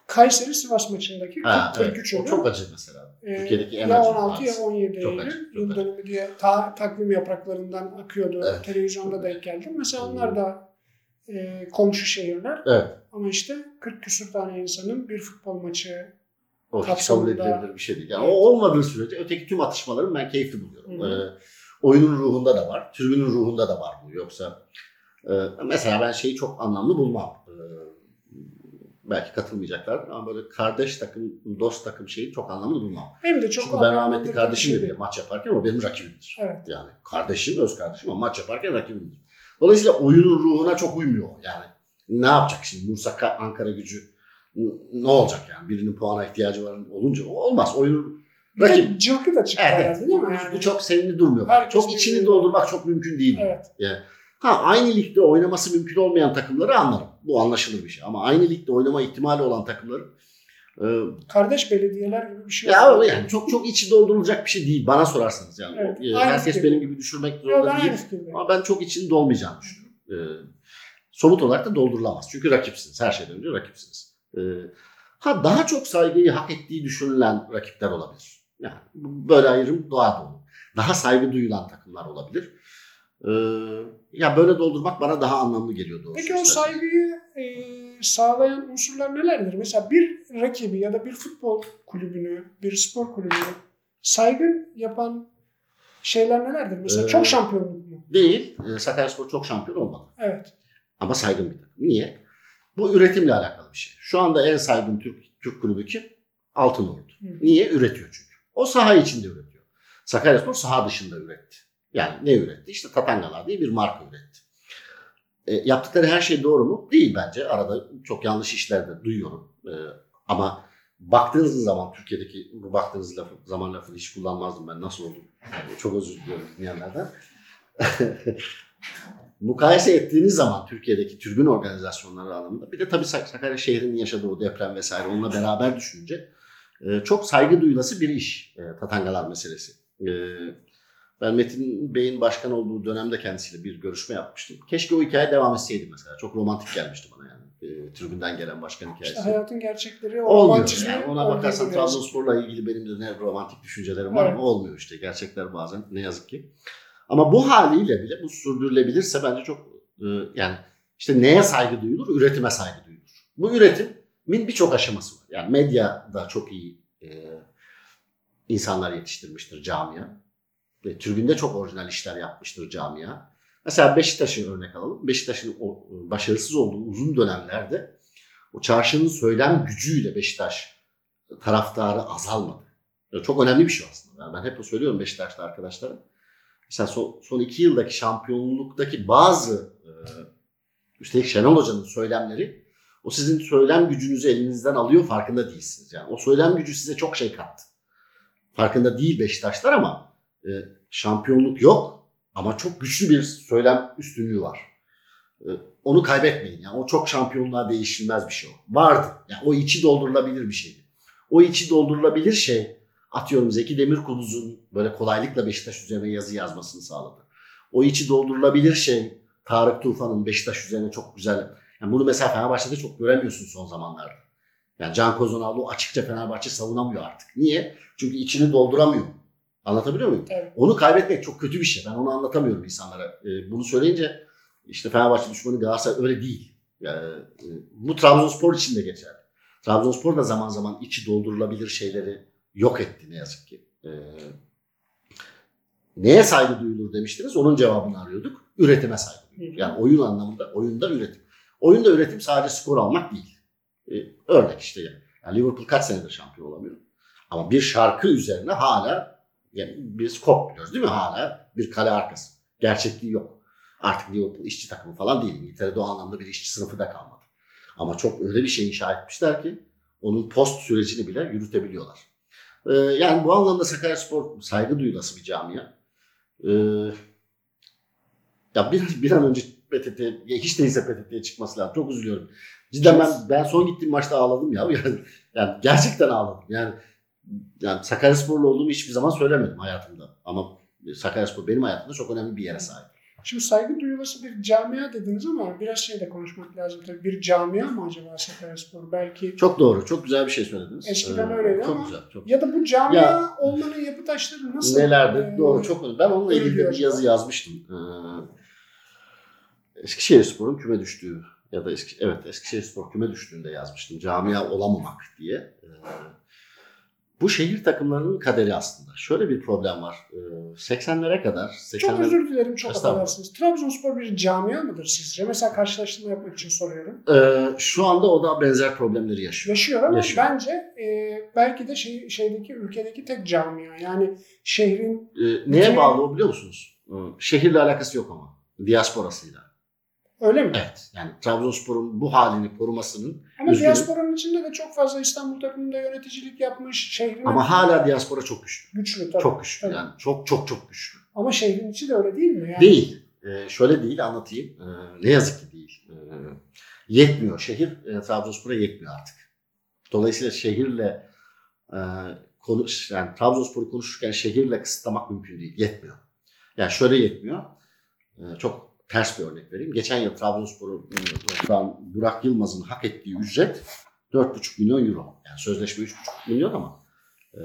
Kayseri 0.08 0.54
Sivas 0.54 0.90
maçındaki 0.92 1.42
Ha, 1.42 1.74
43 1.78 2.14
evet. 2.14 2.24
O 2.24 2.30
çok 2.30 2.48
acı 2.48 2.64
mesela. 2.72 3.16
Ee, 3.24 3.38
Türkiye'deki 3.38 3.78
en 3.78 3.88
ya 3.88 4.00
acı 4.00 4.10
16 4.10 4.44
ya 4.44 4.50
hadise. 4.50 4.62
17 4.62 5.00
Çok 5.02 5.14
Eylül 5.14 5.54
yıl 5.56 5.76
dönümü 5.76 6.06
diye 6.08 6.30
ta- 6.40 6.76
takvim 6.76 7.12
yapraklarından 7.12 7.86
akıyordu. 8.04 8.42
Evet. 8.50 8.64
Televizyonda 8.66 9.24
denk 9.24 9.44
geldim. 9.44 9.72
Mesela 9.78 10.06
onlar 10.12 10.36
da 10.36 10.70
e, 11.30 11.68
komşu 11.72 12.06
şehirler. 12.06 12.62
Evet. 12.66 12.88
Ama 13.12 13.30
işte 13.30 13.56
40 13.80 14.04
küsur 14.04 14.32
tane 14.34 14.60
insanın 14.62 15.10
bir 15.10 15.20
futbol 15.20 15.62
maçı 15.62 16.14
O 16.72 16.82
Kapsamında- 16.82 17.36
kabul 17.38 17.52
edilebilir 17.52 17.76
bir 17.76 17.80
şey 17.82 17.96
değil. 17.96 18.10
Yani 18.10 18.24
Evet. 18.26 18.34
o 18.34 18.38
olmadığı 18.38 18.84
sürece 18.84 19.16
öteki 19.16 19.48
tüm 19.48 19.62
atışmaların 19.62 20.16
ben 20.16 20.30
keyifli 20.30 20.60
buluyorum. 20.64 21.02
Hı. 21.02 21.08
Ee, 21.08 21.44
oyunun 21.84 22.18
ruhunda 22.20 22.56
da 22.58 22.70
var, 22.70 22.94
tribünün 22.94 23.26
ruhunda 23.26 23.68
da 23.70 23.80
var 23.80 23.96
bu. 24.06 24.14
Yoksa 24.14 24.68
e, 25.30 25.34
mesela 25.66 26.02
ben 26.02 26.12
şeyi 26.12 26.36
çok 26.36 26.62
anlamlı 26.62 26.98
bulmam. 26.98 27.46
Ee, 27.48 27.54
belki 29.04 29.34
katılmayacaklar 29.34 30.08
ama 30.08 30.28
böyle 30.28 30.50
kardeş 30.50 30.98
takım, 30.98 31.34
dost 31.60 31.86
takım 31.86 32.10
şeyi 32.10 32.32
çok 32.32 32.52
anlamlı 32.52 32.76
bulmam. 32.76 33.14
hem 33.22 33.42
de 33.42 33.50
çok 33.50 33.64
Çünkü 33.64 33.76
ben 33.76 33.82
rahmetli 33.82 33.98
anlamlandırıcı 33.98 34.34
kardeşim 34.34 34.72
bir 34.72 34.76
de 34.76 34.80
şey 34.80 34.90
bile 34.90 34.98
maç 34.98 35.18
yaparken 35.18 35.52
o 35.52 35.64
benim 35.64 35.84
rakibimdir. 35.84 36.38
Evet. 36.40 36.58
Yani 36.68 36.90
kardeşim, 37.04 37.62
öz 37.62 37.76
kardeşim 37.78 38.10
ama 38.10 38.20
maç 38.20 38.40
yaparken 38.40 38.74
rakibimdir. 38.74 39.22
Dolayısıyla 39.62 39.94
oyunun 39.94 40.40
ruhuna 40.44 40.78
çok 40.78 40.98
uymuyor 40.98 41.30
yani. 41.44 41.66
Ne 42.10 42.28
yapacak 42.28 42.60
şimdi 42.64 42.92
Bursa 42.92 43.10
Ka- 43.10 43.38
Ankara 43.38 43.72
gücü 43.72 44.14
ne 44.94 45.08
olacak 45.08 45.40
yani 45.50 45.70
birinin 45.70 45.96
puana 45.96 46.26
ihtiyacı 46.26 46.66
var 46.66 46.80
olunca 46.92 47.28
olmaz. 47.28 47.76
Oyunun 47.78 48.23
Bir 48.56 48.62
de 48.62 48.70
rakip 48.70 49.02
cılkı 49.02 49.36
da 49.36 49.46
çıktı 49.46 49.64
Evet, 49.68 49.86
herhalde 49.86 50.08
değil 50.08 50.20
mi? 50.20 50.28
bu, 50.28 50.32
Yani, 50.32 50.56
bu 50.56 50.60
çok 50.60 50.82
sevimli 50.82 51.20
durmuyor. 51.20 51.48
Herkes 51.48 51.74
çok 51.74 51.94
içini 51.94 52.14
birbirini- 52.16 52.26
doldurmak 52.26 52.70
çok 52.70 52.86
mümkün 52.86 53.20
değil. 53.20 53.38
Evet. 53.42 53.66
Ha 54.40 54.60
aynı 54.64 54.96
ligde 54.96 55.22
oynaması 55.22 55.76
mümkün 55.78 55.96
olmayan 56.02 56.34
takımları 56.34 56.76
anlarım. 56.78 57.08
Bu 57.24 57.42
anlaşılır 57.42 57.84
bir 57.84 57.90
şey. 57.90 58.04
Ama 58.08 58.24
aynı 58.24 58.50
ligde 58.50 58.72
oynama 58.72 59.02
ihtimali 59.02 59.42
olan 59.42 59.66
takımları 59.66 60.04
e, 60.82 60.86
Kardeş 61.30 61.72
belediyeler 61.72 62.30
gibi 62.32 62.46
bir 62.48 62.52
şey. 62.54 62.72
ya 62.72 62.96
oldu. 62.96 63.04
yani 63.04 63.28
çok 63.28 63.50
çok 63.50 63.68
içi 63.68 63.92
doldurulacak 63.92 64.46
bir 64.46 64.50
şey 64.50 64.66
değil 64.68 64.88
bana 64.88 65.06
sorarsanız 65.06 65.60
yani. 65.60 65.76
Evet, 65.80 65.98
E, 66.02 66.16
herkes 66.26 66.54
fikir. 66.56 66.64
benim 66.70 66.80
gibi 66.80 66.98
düşünmek 66.98 67.42
zorunda 67.42 67.78
değil. 67.82 67.94
Ama 68.34 68.50
ben 68.50 68.62
çok 68.62 68.82
içini 68.82 69.10
dolmayacağını 69.10 69.58
düşünüyorum. 69.62 69.94
E, 70.10 70.16
somut 71.12 71.42
olarak 71.44 71.66
da 71.66 71.76
doldurulamaz. 71.76 72.28
Çünkü 72.32 72.52
rakipsiniz. 72.52 73.02
Her 73.02 73.12
şeyden 73.12 73.36
önce 73.36 73.50
rakipsiniz. 73.52 74.16
E, 74.38 74.42
ha 75.20 75.44
daha 75.44 75.66
çok 75.66 75.88
saygıyı 75.88 76.32
hak 76.32 76.52
ettiği 76.52 76.84
düşünülen 76.84 77.54
rakipler 77.54 77.88
olabilir. 77.92 78.43
Yani 78.64 78.76
böyle 78.96 79.50
ayrım 79.50 79.92
doğal 79.92 80.26
olur. 80.26 80.40
Daha 80.78 80.94
saygı 80.94 81.32
duyulan 81.32 81.68
takımlar 81.68 82.06
olabilir. 82.06 82.54
Ee, 83.28 83.32
ya 84.14 84.38
böyle 84.38 84.58
doldurmak 84.58 85.02
bana 85.02 85.22
daha 85.22 85.38
anlamlı 85.38 85.74
geliyor 85.74 86.04
doğrusu. 86.04 86.16
Peki 86.16 86.36
o 86.36 86.44
saygıyı 86.46 87.20
e, 87.36 87.44
sağlayan 88.02 88.72
unsurlar 88.72 89.16
nelerdir? 89.16 89.54
Mesela 89.54 89.90
bir 89.92 90.20
rakibi 90.42 90.80
ya 90.80 90.94
da 90.94 91.06
bir 91.06 91.12
futbol 91.12 91.64
kulübünü, 91.88 92.44
bir 92.62 92.76
spor 92.76 93.14
kulübünü 93.14 93.40
saygın 94.02 94.74
yapan 94.76 95.28
şeyler 96.04 96.50
nelerdir? 96.50 96.78
Mesela 96.78 97.06
Ee, 97.06 97.10
çok 97.10 97.26
şampiyonluk 97.26 97.88
mu? 97.92 98.06
Değil. 98.14 98.58
E, 98.76 98.80
Sakaryaspor 98.80 99.30
çok 99.30 99.46
şampiyon 99.46 99.78
olmadı. 99.78 100.04
Evet. 100.18 100.54
Ama 101.00 101.16
saygın 101.16 101.46
bir 101.46 101.58
takım. 101.58 101.70
Niye? 101.78 102.18
Bu 102.78 102.94
üretimle 102.94 103.34
alakalı 103.34 103.72
bir 103.74 103.78
şey. 103.78 103.94
Şu 104.00 104.20
anda 104.20 104.48
en 104.48 104.58
saygın 104.58 105.00
Türk, 105.00 105.24
Türk 105.44 105.62
kulübü 105.62 105.86
kim? 105.86 106.04
Altınordu. 106.56 107.12
Niye? 107.42 107.70
Üretiyor 107.70 108.10
çünkü. 108.12 108.33
O 108.54 108.66
saha 108.66 108.94
içinde 108.96 109.28
üretiyor. 109.28 109.64
Sakaryaspor 110.06 110.54
saha 110.54 110.88
dışında 110.88 111.16
üretti. 111.16 111.58
Yani 111.94 112.16
ne 112.24 112.34
üretti? 112.34 112.72
İşte 112.72 112.90
Tatangalar 112.92 113.48
diye 113.48 113.62
bir 113.62 113.70
marka 113.70 114.06
üretti. 114.06 114.40
E, 115.48 115.54
yaptıkları 115.56 116.08
her 116.08 116.22
şey 116.22 116.44
doğru 116.44 116.66
mu? 116.66 116.90
Değil 116.92 117.16
bence. 117.16 117.48
Arada 117.48 117.88
çok 118.04 118.26
yanlış 118.26 118.54
işler 118.54 118.88
de 118.88 119.04
duyuyorum. 119.04 119.52
E, 119.66 119.74
ama 120.28 120.66
baktığınız 121.00 121.64
zaman 121.64 121.94
Türkiye'deki 121.94 122.52
bu 122.54 122.74
baktığınız 122.74 123.18
lafı, 123.18 123.36
zaman 123.46 123.74
lafını 123.74 123.96
hiç 123.96 124.14
kullanmazdım 124.14 124.68
ben. 124.68 124.82
Nasıl 124.82 125.04
oldu? 125.04 125.18
Yani 125.44 125.78
çok 125.80 125.96
özür 125.96 126.22
diliyorum 126.22 126.48
dinleyenlerden. 126.58 127.12
Mukayese 129.42 129.94
ettiğiniz 129.94 130.36
zaman 130.36 130.66
Türkiye'deki 130.66 131.20
türbün 131.20 131.46
organizasyonları 131.46 132.36
anlamında 132.36 132.72
bir 132.72 132.80
de 132.80 132.90
tabii 132.90 133.06
Sak- 133.06 133.28
Sakarya 133.28 133.58
şehrinin 133.58 133.96
yaşadığı 133.96 134.28
o 134.28 134.40
deprem 134.40 134.76
vesaire 134.76 135.08
onunla 135.08 135.34
beraber 135.34 135.76
düşününce 135.76 136.30
e, 136.86 137.04
çok 137.04 137.26
saygı 137.26 137.62
duyulası 137.62 138.02
bir 138.02 138.10
iş 138.10 138.56
e, 138.58 138.80
Tatangalar 138.80 139.28
meselesi. 139.28 139.72
E, 140.02 140.08
ben 141.22 141.36
Metin 141.36 141.96
Bey'in 141.96 142.22
başkan 142.22 142.52
olduğu 142.52 142.86
dönemde 142.86 143.20
kendisiyle 143.20 143.64
bir 143.64 143.82
görüşme 143.82 144.16
yapmıştım. 144.16 144.58
Keşke 144.70 144.96
o 144.96 145.02
hikaye 145.02 145.32
devam 145.32 145.54
etseydi 145.54 145.90
mesela. 145.92 146.18
Çok 146.18 146.36
romantik 146.36 146.76
gelmişti 146.76 147.10
bana 147.18 147.28
yani. 147.28 147.44
E, 147.62 147.94
tribünden 147.94 148.38
gelen 148.38 148.62
başkan 148.62 148.86
hikayesi. 148.96 149.18
İşte 149.20 149.22
hayatın 149.22 149.60
gerçekleri 149.60 150.22
o 150.22 150.26
Olmuyor. 150.26 150.86
Yani 150.88 151.06
ona 151.06 151.30
bakarsan. 151.30 151.72
Trabzonspor'la 151.72 152.42
ilgili 152.42 152.68
benim 152.68 152.86
de 152.90 153.06
ne 153.06 153.20
romantik 153.20 153.64
düşüncelerim 153.64 154.16
var 154.16 154.26
Evet. 154.26 154.34
ama 154.34 154.44
olmuyor 154.44 154.78
işte. 154.78 154.96
Gerçekler 154.98 155.54
bazen 155.54 155.86
ne 155.92 156.02
yazık 156.02 156.30
ki. 156.30 156.52
Ama 157.10 157.32
bu 157.32 157.50
haliyle 157.50 158.04
bile 158.04 158.24
bu 158.24 158.30
sürdürülebilirse 158.30 159.24
bence 159.24 159.44
çok 159.44 159.58
e, 160.00 160.08
yani 160.36 160.56
işte 161.00 161.22
neye 161.22 161.44
saygı 161.44 161.82
duyulur? 161.82 162.18
Üretime 162.18 162.50
saygı 162.50 162.86
duyulur. 162.86 163.28
Bu 163.38 163.58
üretimin 163.58 164.48
birçok 164.48 164.74
aşaması 164.74 165.16
var. 165.16 165.23
Yani 165.34 165.52
medya 165.52 166.10
da 166.14 166.28
çok 166.28 166.52
iyi 166.52 166.82
e, 167.02 167.30
insanlar 168.48 168.94
yetiştirmiştir 168.94 169.64
camia. 169.64 170.08
Ve 170.86 170.98
tribünde 170.98 171.38
çok 171.38 171.56
orijinal 171.56 171.90
işler 171.90 172.18
yapmıştır 172.18 172.70
camia. 172.70 173.34
Mesela 173.66 173.96
Beşiktaş'ı 173.96 174.54
örnek 174.54 174.76
alalım. 174.76 175.08
Beşiktaş'ın 175.08 175.56
o 175.60 175.88
e, 175.92 176.10
başarısız 176.10 176.56
olduğu 176.56 176.86
uzun 176.86 177.16
dönemlerde 177.16 178.00
o 178.54 178.62
çarşının 178.62 179.08
söylem 179.08 179.66
gücüyle 179.66 180.16
Beşiktaş 180.16 180.84
taraftarı 181.42 182.02
azalmadı. 182.02 182.64
Yani 183.12 183.24
çok 183.24 183.44
önemli 183.44 183.66
bir 183.66 183.72
şey 183.72 183.88
aslında. 183.92 184.24
Yani 184.24 184.34
ben 184.34 184.52
hep 184.52 184.66
söylüyorum 184.66 185.00
Beşiktaş'ta 185.00 185.44
arkadaşlara. 185.44 186.04
Mesela 186.70 186.88
son, 186.88 187.22
son 187.24 187.40
iki 187.40 187.64
yıldaki 187.64 187.98
şampiyonluktaki 187.98 189.08
bazı 189.08 189.74
e, 189.84 189.92
üstelik 191.00 191.26
Şenol 191.26 191.56
Hoca'nın 191.56 191.84
söylemleri 191.84 192.63
o 193.04 193.10
sizin 193.10 193.40
söylem 193.40 193.90
gücünüzü 193.90 194.30
elinizden 194.30 194.76
alıyor 194.76 195.08
farkında 195.08 195.52
değilsiniz. 195.52 195.94
Yani 195.94 196.14
o 196.14 196.18
söylem 196.18 196.56
gücü 196.56 196.76
size 196.76 196.96
çok 196.96 197.18
şey 197.18 197.36
kattı. 197.36 197.64
Farkında 198.54 198.98
değil 198.98 199.20
Beşiktaşlar 199.20 199.74
ama 199.74 200.14
e, 200.46 200.52
şampiyonluk 200.90 201.62
yok 201.62 202.10
ama 202.36 202.58
çok 202.58 202.82
güçlü 202.82 203.10
bir 203.10 203.22
söylem 203.22 203.92
üstünlüğü 203.98 204.42
var. 204.42 204.60
E, 205.42 205.50
onu 205.84 206.04
kaybetmeyin. 206.04 206.62
Yani 206.62 206.78
o 206.78 206.86
çok 206.86 207.10
şampiyonluğa 207.10 207.70
değişilmez 207.70 208.28
bir 208.28 208.34
şey 208.34 208.50
o. 208.50 208.76
Vardı. 208.76 209.08
Yani 209.30 209.42
o 209.46 209.54
içi 209.54 209.84
doldurulabilir 209.84 210.48
bir 210.48 210.54
şeydi. 210.54 210.78
O 211.30 211.42
içi 211.42 211.70
doldurulabilir 211.70 212.34
şey 212.34 212.78
atıyorum 213.12 213.52
Zeki 213.52 213.78
Demirkubuz'un 213.78 214.60
böyle 214.74 214.94
kolaylıkla 214.94 215.46
Beşiktaş 215.46 215.84
üzerine 215.84 216.10
yazı 216.10 216.36
yazmasını 216.36 216.82
sağladı. 216.82 217.22
O 217.72 217.84
içi 217.84 218.10
doldurulabilir 218.10 218.76
şey 218.76 219.18
Tarık 219.46 219.84
Tufan'ın 219.84 220.26
Beşiktaş 220.26 220.66
üzerine 220.66 220.92
çok 220.92 221.16
güzel. 221.16 221.50
Yani 221.84 221.92
bunu 221.92 222.04
mesela 222.04 222.32
Fenerbahçe'de 222.32 222.76
çok 222.76 223.00
göremiyorsun 223.00 223.46
son 223.46 223.68
zamanlarda. 223.68 224.14
Yani 224.80 224.94
Can 224.94 225.18
Kozanoğlu 225.18 225.70
açıkça 225.70 226.02
Fenerbahçe 226.02 226.50
savunamıyor 226.50 227.04
artık. 227.04 227.38
Niye? 227.38 227.76
Çünkü 227.98 228.16
içini 228.16 228.52
dolduramıyor. 228.52 229.06
Anlatabiliyor 229.66 230.10
muyum? 230.10 230.26
Evet. 230.30 230.54
Onu 230.56 230.76
kaybetmek 230.76 231.24
çok 231.24 231.42
kötü 231.42 231.60
bir 231.60 231.66
şey. 231.66 231.84
Ben 231.88 231.96
onu 231.96 232.12
anlatamıyorum 232.12 232.64
insanlara. 232.64 233.06
Ee, 233.06 233.52
bunu 233.52 233.64
söyleyince 233.64 234.28
işte 234.66 234.90
Fenerbahçe 234.90 235.32
düşmanı 235.32 235.60
Galatasaray 235.60 236.06
öyle 236.06 236.22
değil. 236.22 236.54
Yani, 236.82 237.20
e, 237.20 237.48
bu 237.72 237.96
Trabzonspor 237.96 238.56
için 238.56 238.76
de 238.76 238.82
geçerli. 238.82 239.18
Trabzonspor 239.62 240.18
da 240.18 240.24
zaman 240.24 240.50
zaman 240.50 240.78
içi 240.82 241.06
doldurulabilir 241.08 241.68
şeyleri 241.68 242.26
yok 242.56 242.82
etti 242.82 243.12
ne 243.12 243.16
yazık 243.16 243.48
ki. 243.48 243.66
Ee, 243.86 243.90
neye 245.98 246.24
saygı 246.24 246.60
duyulur 246.60 246.94
demiştiniz. 246.94 247.38
Onun 247.38 247.56
cevabını 247.56 248.04
arıyorduk. 248.04 248.42
Üretime 248.58 248.98
saygı 248.98 249.40
duyulur. 249.40 249.58
Yani 249.58 249.80
oyun 249.80 250.00
anlamında 250.00 250.52
oyunda 250.54 250.90
üretim. 250.90 251.23
Oyunda 251.64 251.90
üretim 251.90 252.22
sadece 252.22 252.56
skor 252.56 252.78
almak 252.78 253.12
değil. 253.12 253.40
Ee, 253.92 253.94
örnek 254.28 254.60
işte 254.60 254.82
yani. 254.82 254.98
yani 255.26 255.38
Liverpool 255.38 255.68
kaç 255.68 255.86
senedir 255.86 256.10
şampiyon 256.10 256.48
olamıyor. 256.48 256.76
Ama 257.30 257.52
bir 257.52 257.62
şarkı 257.62 258.08
üzerine 258.08 258.52
hala 258.52 259.20
yani 259.54 259.76
biz 259.78 260.22
kop 260.22 260.52
biliyoruz 260.52 260.74
değil 260.74 260.84
mi? 260.86 260.90
Hala 260.90 261.52
bir 261.58 261.72
kale 261.72 261.90
arkası. 261.90 262.34
Gerçekliği 262.60 263.14
yok. 263.14 263.40
Artık 263.80 264.12
Liverpool 264.14 264.46
işçi 264.46 264.70
takımı 264.70 264.96
falan 264.96 265.22
değil. 265.22 265.36
İngiltere'de 265.36 265.80
o 265.80 265.84
anlamda 265.84 266.20
bir 266.20 266.26
işçi 266.26 266.52
sınıfı 266.52 266.80
da 266.80 266.90
kalmadı. 266.90 267.22
Ama 267.78 267.98
çok 267.98 268.22
öyle 268.22 268.44
bir 268.44 268.48
şey 268.48 268.68
inşa 268.68 268.94
etmişler 268.94 269.42
ki 269.42 269.64
onun 270.02 270.30
post 270.30 270.62
sürecini 270.62 271.08
bile 271.08 271.24
yürütebiliyorlar. 271.34 272.00
Ee, 272.66 272.74
yani 272.74 273.24
bu 273.24 273.34
anlamda 273.34 273.66
Sakaryaspor 273.66 274.42
saygı 274.42 274.80
duyulası 274.80 275.18
bir 275.18 275.24
camia. 275.24 275.74
Ee, 276.44 276.52
ya 278.56 278.72
bir, 278.72 279.02
bir 279.02 279.12
an 279.12 279.26
önce 279.26 279.53
PTT, 279.82 280.00
hiç 280.28 280.60
değilse 280.60 280.82
PTT'ye 280.82 281.22
çıkması 281.22 281.60
lazım. 281.60 281.74
Çok 281.76 281.92
üzülüyorum. 281.92 282.30
Cidden 282.72 283.00
ben 283.00 283.10
ben 283.30 283.44
son 283.44 283.66
gittiğim 283.66 283.92
maçta 283.92 284.18
ağladım 284.18 284.54
ya. 284.54 284.64
Yani, 284.72 285.00
yani 285.36 285.58
gerçekten 285.62 286.10
ağladım. 286.10 286.44
Yani 286.50 286.74
yani 287.62 287.84
Sakaryasporlu 287.84 288.48
olduğumu 288.48 288.70
hiçbir 288.70 288.94
zaman 288.94 289.10
söylemedim 289.10 289.58
hayatımda. 289.58 290.04
Ama 290.26 290.44
Sakaryaspor 290.96 291.48
benim 291.48 291.64
hayatımda 291.64 291.94
çok 291.94 292.12
önemli 292.12 292.36
bir 292.36 292.44
yere 292.44 292.60
sahip. 292.60 292.86
Şimdi 293.26 293.44
saygı 293.44 293.80
duyulası 293.80 294.24
bir 294.24 294.42
camia 294.42 294.94
dediniz 294.94 295.26
ama 295.26 295.60
biraz 295.60 295.78
şey 295.80 296.00
de 296.00 296.10
konuşmak 296.10 296.58
lazım 296.58 296.82
tabii. 296.88 297.04
Bir 297.04 297.22
camia 297.22 297.66
mı 297.66 297.86
acaba 297.88 298.18
Sakaryaspor? 298.18 298.92
Belki 298.92 299.36
Çok 299.38 299.60
doğru. 299.60 299.86
Çok 299.86 300.04
güzel 300.04 300.26
bir 300.26 300.32
şey 300.32 300.46
söylediniz. 300.46 300.88
Eskiden 300.90 301.32
öyleydi 301.32 301.62
çok 301.66 301.76
ama- 301.76 301.86
güzel. 301.86 302.02
Çok 302.14 302.30
ya 302.30 302.42
da 302.42 302.54
bu 302.54 302.64
camia 302.66 303.02
Ya- 303.02 303.30
olmanın 303.40 303.82
yapı 303.86 304.06
taşları 304.06 304.56
nasıl? 304.56 304.80
Nelerdir? 304.80 305.34
e, 305.34 305.38
Doğru 305.38 305.64
çok 305.64 305.84
önemli. 305.84 306.00
Ben 306.00 306.10
onunla 306.10 306.34
ilgili 306.34 306.58
de 306.58 306.72
bir 306.72 306.78
yazı 306.78 307.06
yazmıştım. 307.06 307.54
Ee, 307.70 307.74
Eskişehirspor'un 309.84 310.58
küme 310.58 310.80
düştüğü 310.80 311.22
ya 311.52 311.66
da 311.66 311.72
Eski, 311.72 311.96
evet 312.00 312.26
Eskişehirspor 312.26 312.92
küme 312.92 313.12
düştüğünde 313.12 313.50
yazmıştım. 313.52 314.00
Camia 314.00 314.50
olamamak 314.50 315.02
diye. 315.20 315.38
Ee, 315.38 315.68
bu 317.22 317.30
şehir 317.30 317.64
takımlarının 317.64 318.20
kaderi 318.20 318.54
aslında. 318.56 318.92
Şöyle 318.96 319.30
bir 319.30 319.42
problem 319.42 319.82
var. 319.82 319.96
Ee, 320.14 320.18
80'lere 320.56 321.24
kadar 321.24 321.50
80'ler 321.50 321.80
Çok 321.80 322.00
özür 322.00 322.30
dilerim 322.30 322.56
çok 322.56 322.72
affedersiniz. 322.76 323.34
Trabzonspor 323.34 323.98
bir 323.98 324.16
camia 324.16 324.62
mıdır 324.62 324.86
sizce? 324.86 325.24
Mesela 325.24 325.54
karşılaştırma 325.54 326.10
yapmak 326.10 326.34
için 326.34 326.50
soruyorum. 326.50 327.04
Ee, 327.14 327.56
şu 327.58 327.86
anda 327.86 328.08
o 328.12 328.24
da 328.24 328.42
benzer 328.42 328.76
problemleri 328.76 329.24
yaşıyor. 329.24 329.56
Yaşıyor 329.58 329.84
ama 329.84 329.98
Yaşıyor. 329.98 330.26
bence 330.30 330.52
e, 330.52 331.18
belki 331.36 331.68
de 331.68 331.76
şey, 331.76 332.10
şeydeki 332.10 332.54
ülkedeki 332.54 333.06
tek 333.06 333.28
camia. 333.28 333.78
Yani 333.78 334.18
şehrin 334.44 335.12
Ee, 335.16 335.52
neye 335.52 335.62
Bütün- 335.64 335.76
bağlı 335.76 336.02
o 336.04 336.14
biliyor 336.14 336.28
musunuz? 336.28 336.80
Ee, 336.90 336.94
şehirle 337.20 337.60
alakası 337.62 337.98
yok 337.98 338.08
ama. 338.12 338.38
Diasporasıyla. 338.68 339.43
Öyle 340.24 340.44
mi? 340.44 340.52
Evet. 340.56 340.92
Yani 340.96 341.12
Trabzonspor'un 341.22 342.02
bu 342.02 342.14
halini 342.14 342.58
korumasının 342.58 343.24
Ama 343.40 343.52
Üzgünüm. 343.52 343.70
diasporanın 343.70 344.14
içinde 344.16 344.44
de 344.44 344.52
çok 344.52 344.76
fazla 344.76 345.00
İstanbul 345.00 345.42
takımında 345.42 345.78
yöneticilik 345.78 346.40
yapmış. 346.40 346.92
Şehrin 346.92 347.26
ama 347.26 347.50
hala 347.50 347.88
diaspora 347.88 348.22
çok 348.22 348.44
güçlü. 348.44 348.78
güçlü 348.80 349.12
tabii. 349.12 349.24
Çok 349.24 349.44
güçlü. 349.44 349.62
Tabii. 349.62 349.76
Yani 349.76 349.90
çok 349.98 350.28
çok 350.28 350.48
çok 350.48 350.70
güçlü. 350.70 351.00
Ama 351.16 351.32
şehrin 351.32 351.72
içi 351.72 351.90
de 351.90 351.94
öyle 351.96 352.18
değil 352.18 352.32
mi? 352.32 352.52
Yani 352.52 352.62
Değil. 352.62 353.06
Ee, 353.24 353.50
şöyle 353.50 353.84
değil 353.84 354.06
anlatayım. 354.06 354.62
Ee, 354.62 354.66
ne 355.08 355.10
yazık 355.10 355.40
ki 355.40 355.52
değil. 355.52 355.86
Ee, 355.90 355.94
yetmiyor. 356.88 357.40
Şehir 357.40 357.86
e, 357.86 358.02
Trabzonspor'a 358.02 358.54
yetmiyor 358.54 358.94
artık. 359.00 359.16
Dolayısıyla 359.92 360.32
şehirle 360.32 361.10
e, 361.74 361.80
konuş, 362.40 362.92
yani 362.92 363.10
Trabzonspor'u 363.20 363.70
konuşurken 363.72 364.12
şehirle 364.12 364.62
kısıtlamak 364.62 365.12
mümkün 365.12 365.40
değil. 365.40 365.54
Yetmiyor. 365.58 365.96
Yani 366.58 366.72
şöyle 366.72 366.96
yetmiyor. 366.98 367.44
Ee, 368.18 368.24
çok 368.40 368.73
ters 368.94 369.20
bir 369.20 369.24
örnek 369.24 369.54
vereyim. 369.54 369.74
Geçen 369.74 369.98
yıl 369.98 370.16
Trabzonspor'un 370.16 370.90
Burak 371.80 372.26
Yılmaz'ın 372.26 372.62
hak 372.62 372.86
ettiği 372.86 373.18
ücret 373.18 373.64
4,5 374.14 374.62
milyon 374.62 374.86
euro. 374.86 375.22
Yani 375.26 375.40
sözleşme 375.40 375.86
3,5 375.86 375.94
milyon 376.30 376.54
ama 376.54 376.86
e, 377.34 377.42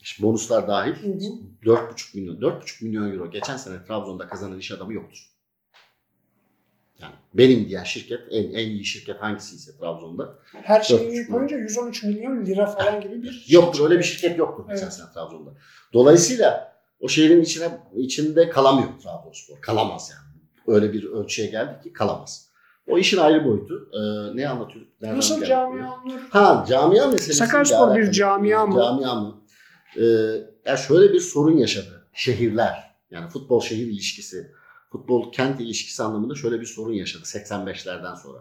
işte 0.00 0.22
bonuslar 0.22 0.68
dahil 0.68 0.92
Hı 0.92 1.06
hı. 1.06 1.32
4,5 1.64 2.16
milyon 2.16 2.36
4,5 2.36 2.84
milyon 2.84 3.12
euro 3.12 3.30
geçen 3.30 3.56
sene 3.56 3.84
Trabzon'da 3.84 4.28
kazanan 4.28 4.58
iş 4.58 4.70
adamı 4.72 4.92
yoktur. 4.94 5.18
Yani 7.00 7.14
benim 7.34 7.68
diyen 7.68 7.84
şirket 7.84 8.20
en, 8.30 8.42
en 8.42 8.68
iyi 8.70 8.84
şirket 8.84 9.22
hangisiyse 9.22 9.78
Trabzon'da. 9.78 10.38
Her 10.52 10.80
şeyi 10.80 11.26
koyunca 11.26 11.56
113 11.56 12.02
milyon 12.02 12.46
lira 12.46 12.66
falan 12.66 13.00
gibi 13.00 13.22
bir 13.22 13.44
Yoktur 13.48 13.78
şey 13.78 13.86
öyle 13.86 13.98
bir 13.98 14.04
şirket 14.04 14.38
yoktur 14.38 14.64
geçen 14.68 14.82
Evet. 14.82 14.92
sene 14.94 15.06
Trabzon'da. 15.14 15.54
Dolayısıyla 15.92 16.76
o 17.00 17.08
şehrin 17.08 17.42
içine 17.42 17.68
içinde 17.96 18.48
kalamıyor 18.48 18.88
Trabzonspor. 19.02 19.60
Kalamaz 19.60 20.10
yani. 20.10 20.25
Öyle 20.66 20.92
bir 20.92 21.04
ölçüye 21.04 21.48
geldi 21.48 21.80
ki 21.82 21.92
kalamaz. 21.92 22.46
O 22.86 22.98
işin 22.98 23.18
ayrı 23.18 23.44
boyutu. 23.44 23.88
Ee, 23.92 24.36
ne 24.36 24.48
anlatıyorduk? 24.48 24.92
Nasıl 25.02 25.44
camia 25.44 26.02
olur? 26.02 26.20
Ha 26.30 26.64
camia 26.68 27.06
meselesi. 27.08 27.34
Sakaryaspor 27.34 27.96
bir 27.96 28.12
camia 28.12 28.66
mı? 28.66 28.82
Camia 28.82 29.14
mı? 29.14 29.40
Ee, 29.96 30.02
ya 30.66 30.76
şöyle 30.76 31.12
bir 31.12 31.20
sorun 31.20 31.56
yaşadı. 31.56 32.08
Şehirler. 32.12 32.96
Yani 33.10 33.28
futbol 33.28 33.60
şehir 33.60 33.86
ilişkisi. 33.86 34.52
Futbol 34.92 35.32
kent 35.32 35.60
ilişkisi 35.60 36.02
anlamında 36.02 36.34
şöyle 36.34 36.60
bir 36.60 36.66
sorun 36.66 36.92
yaşadı 36.92 37.22
85'lerden 37.22 38.14
sonra. 38.14 38.38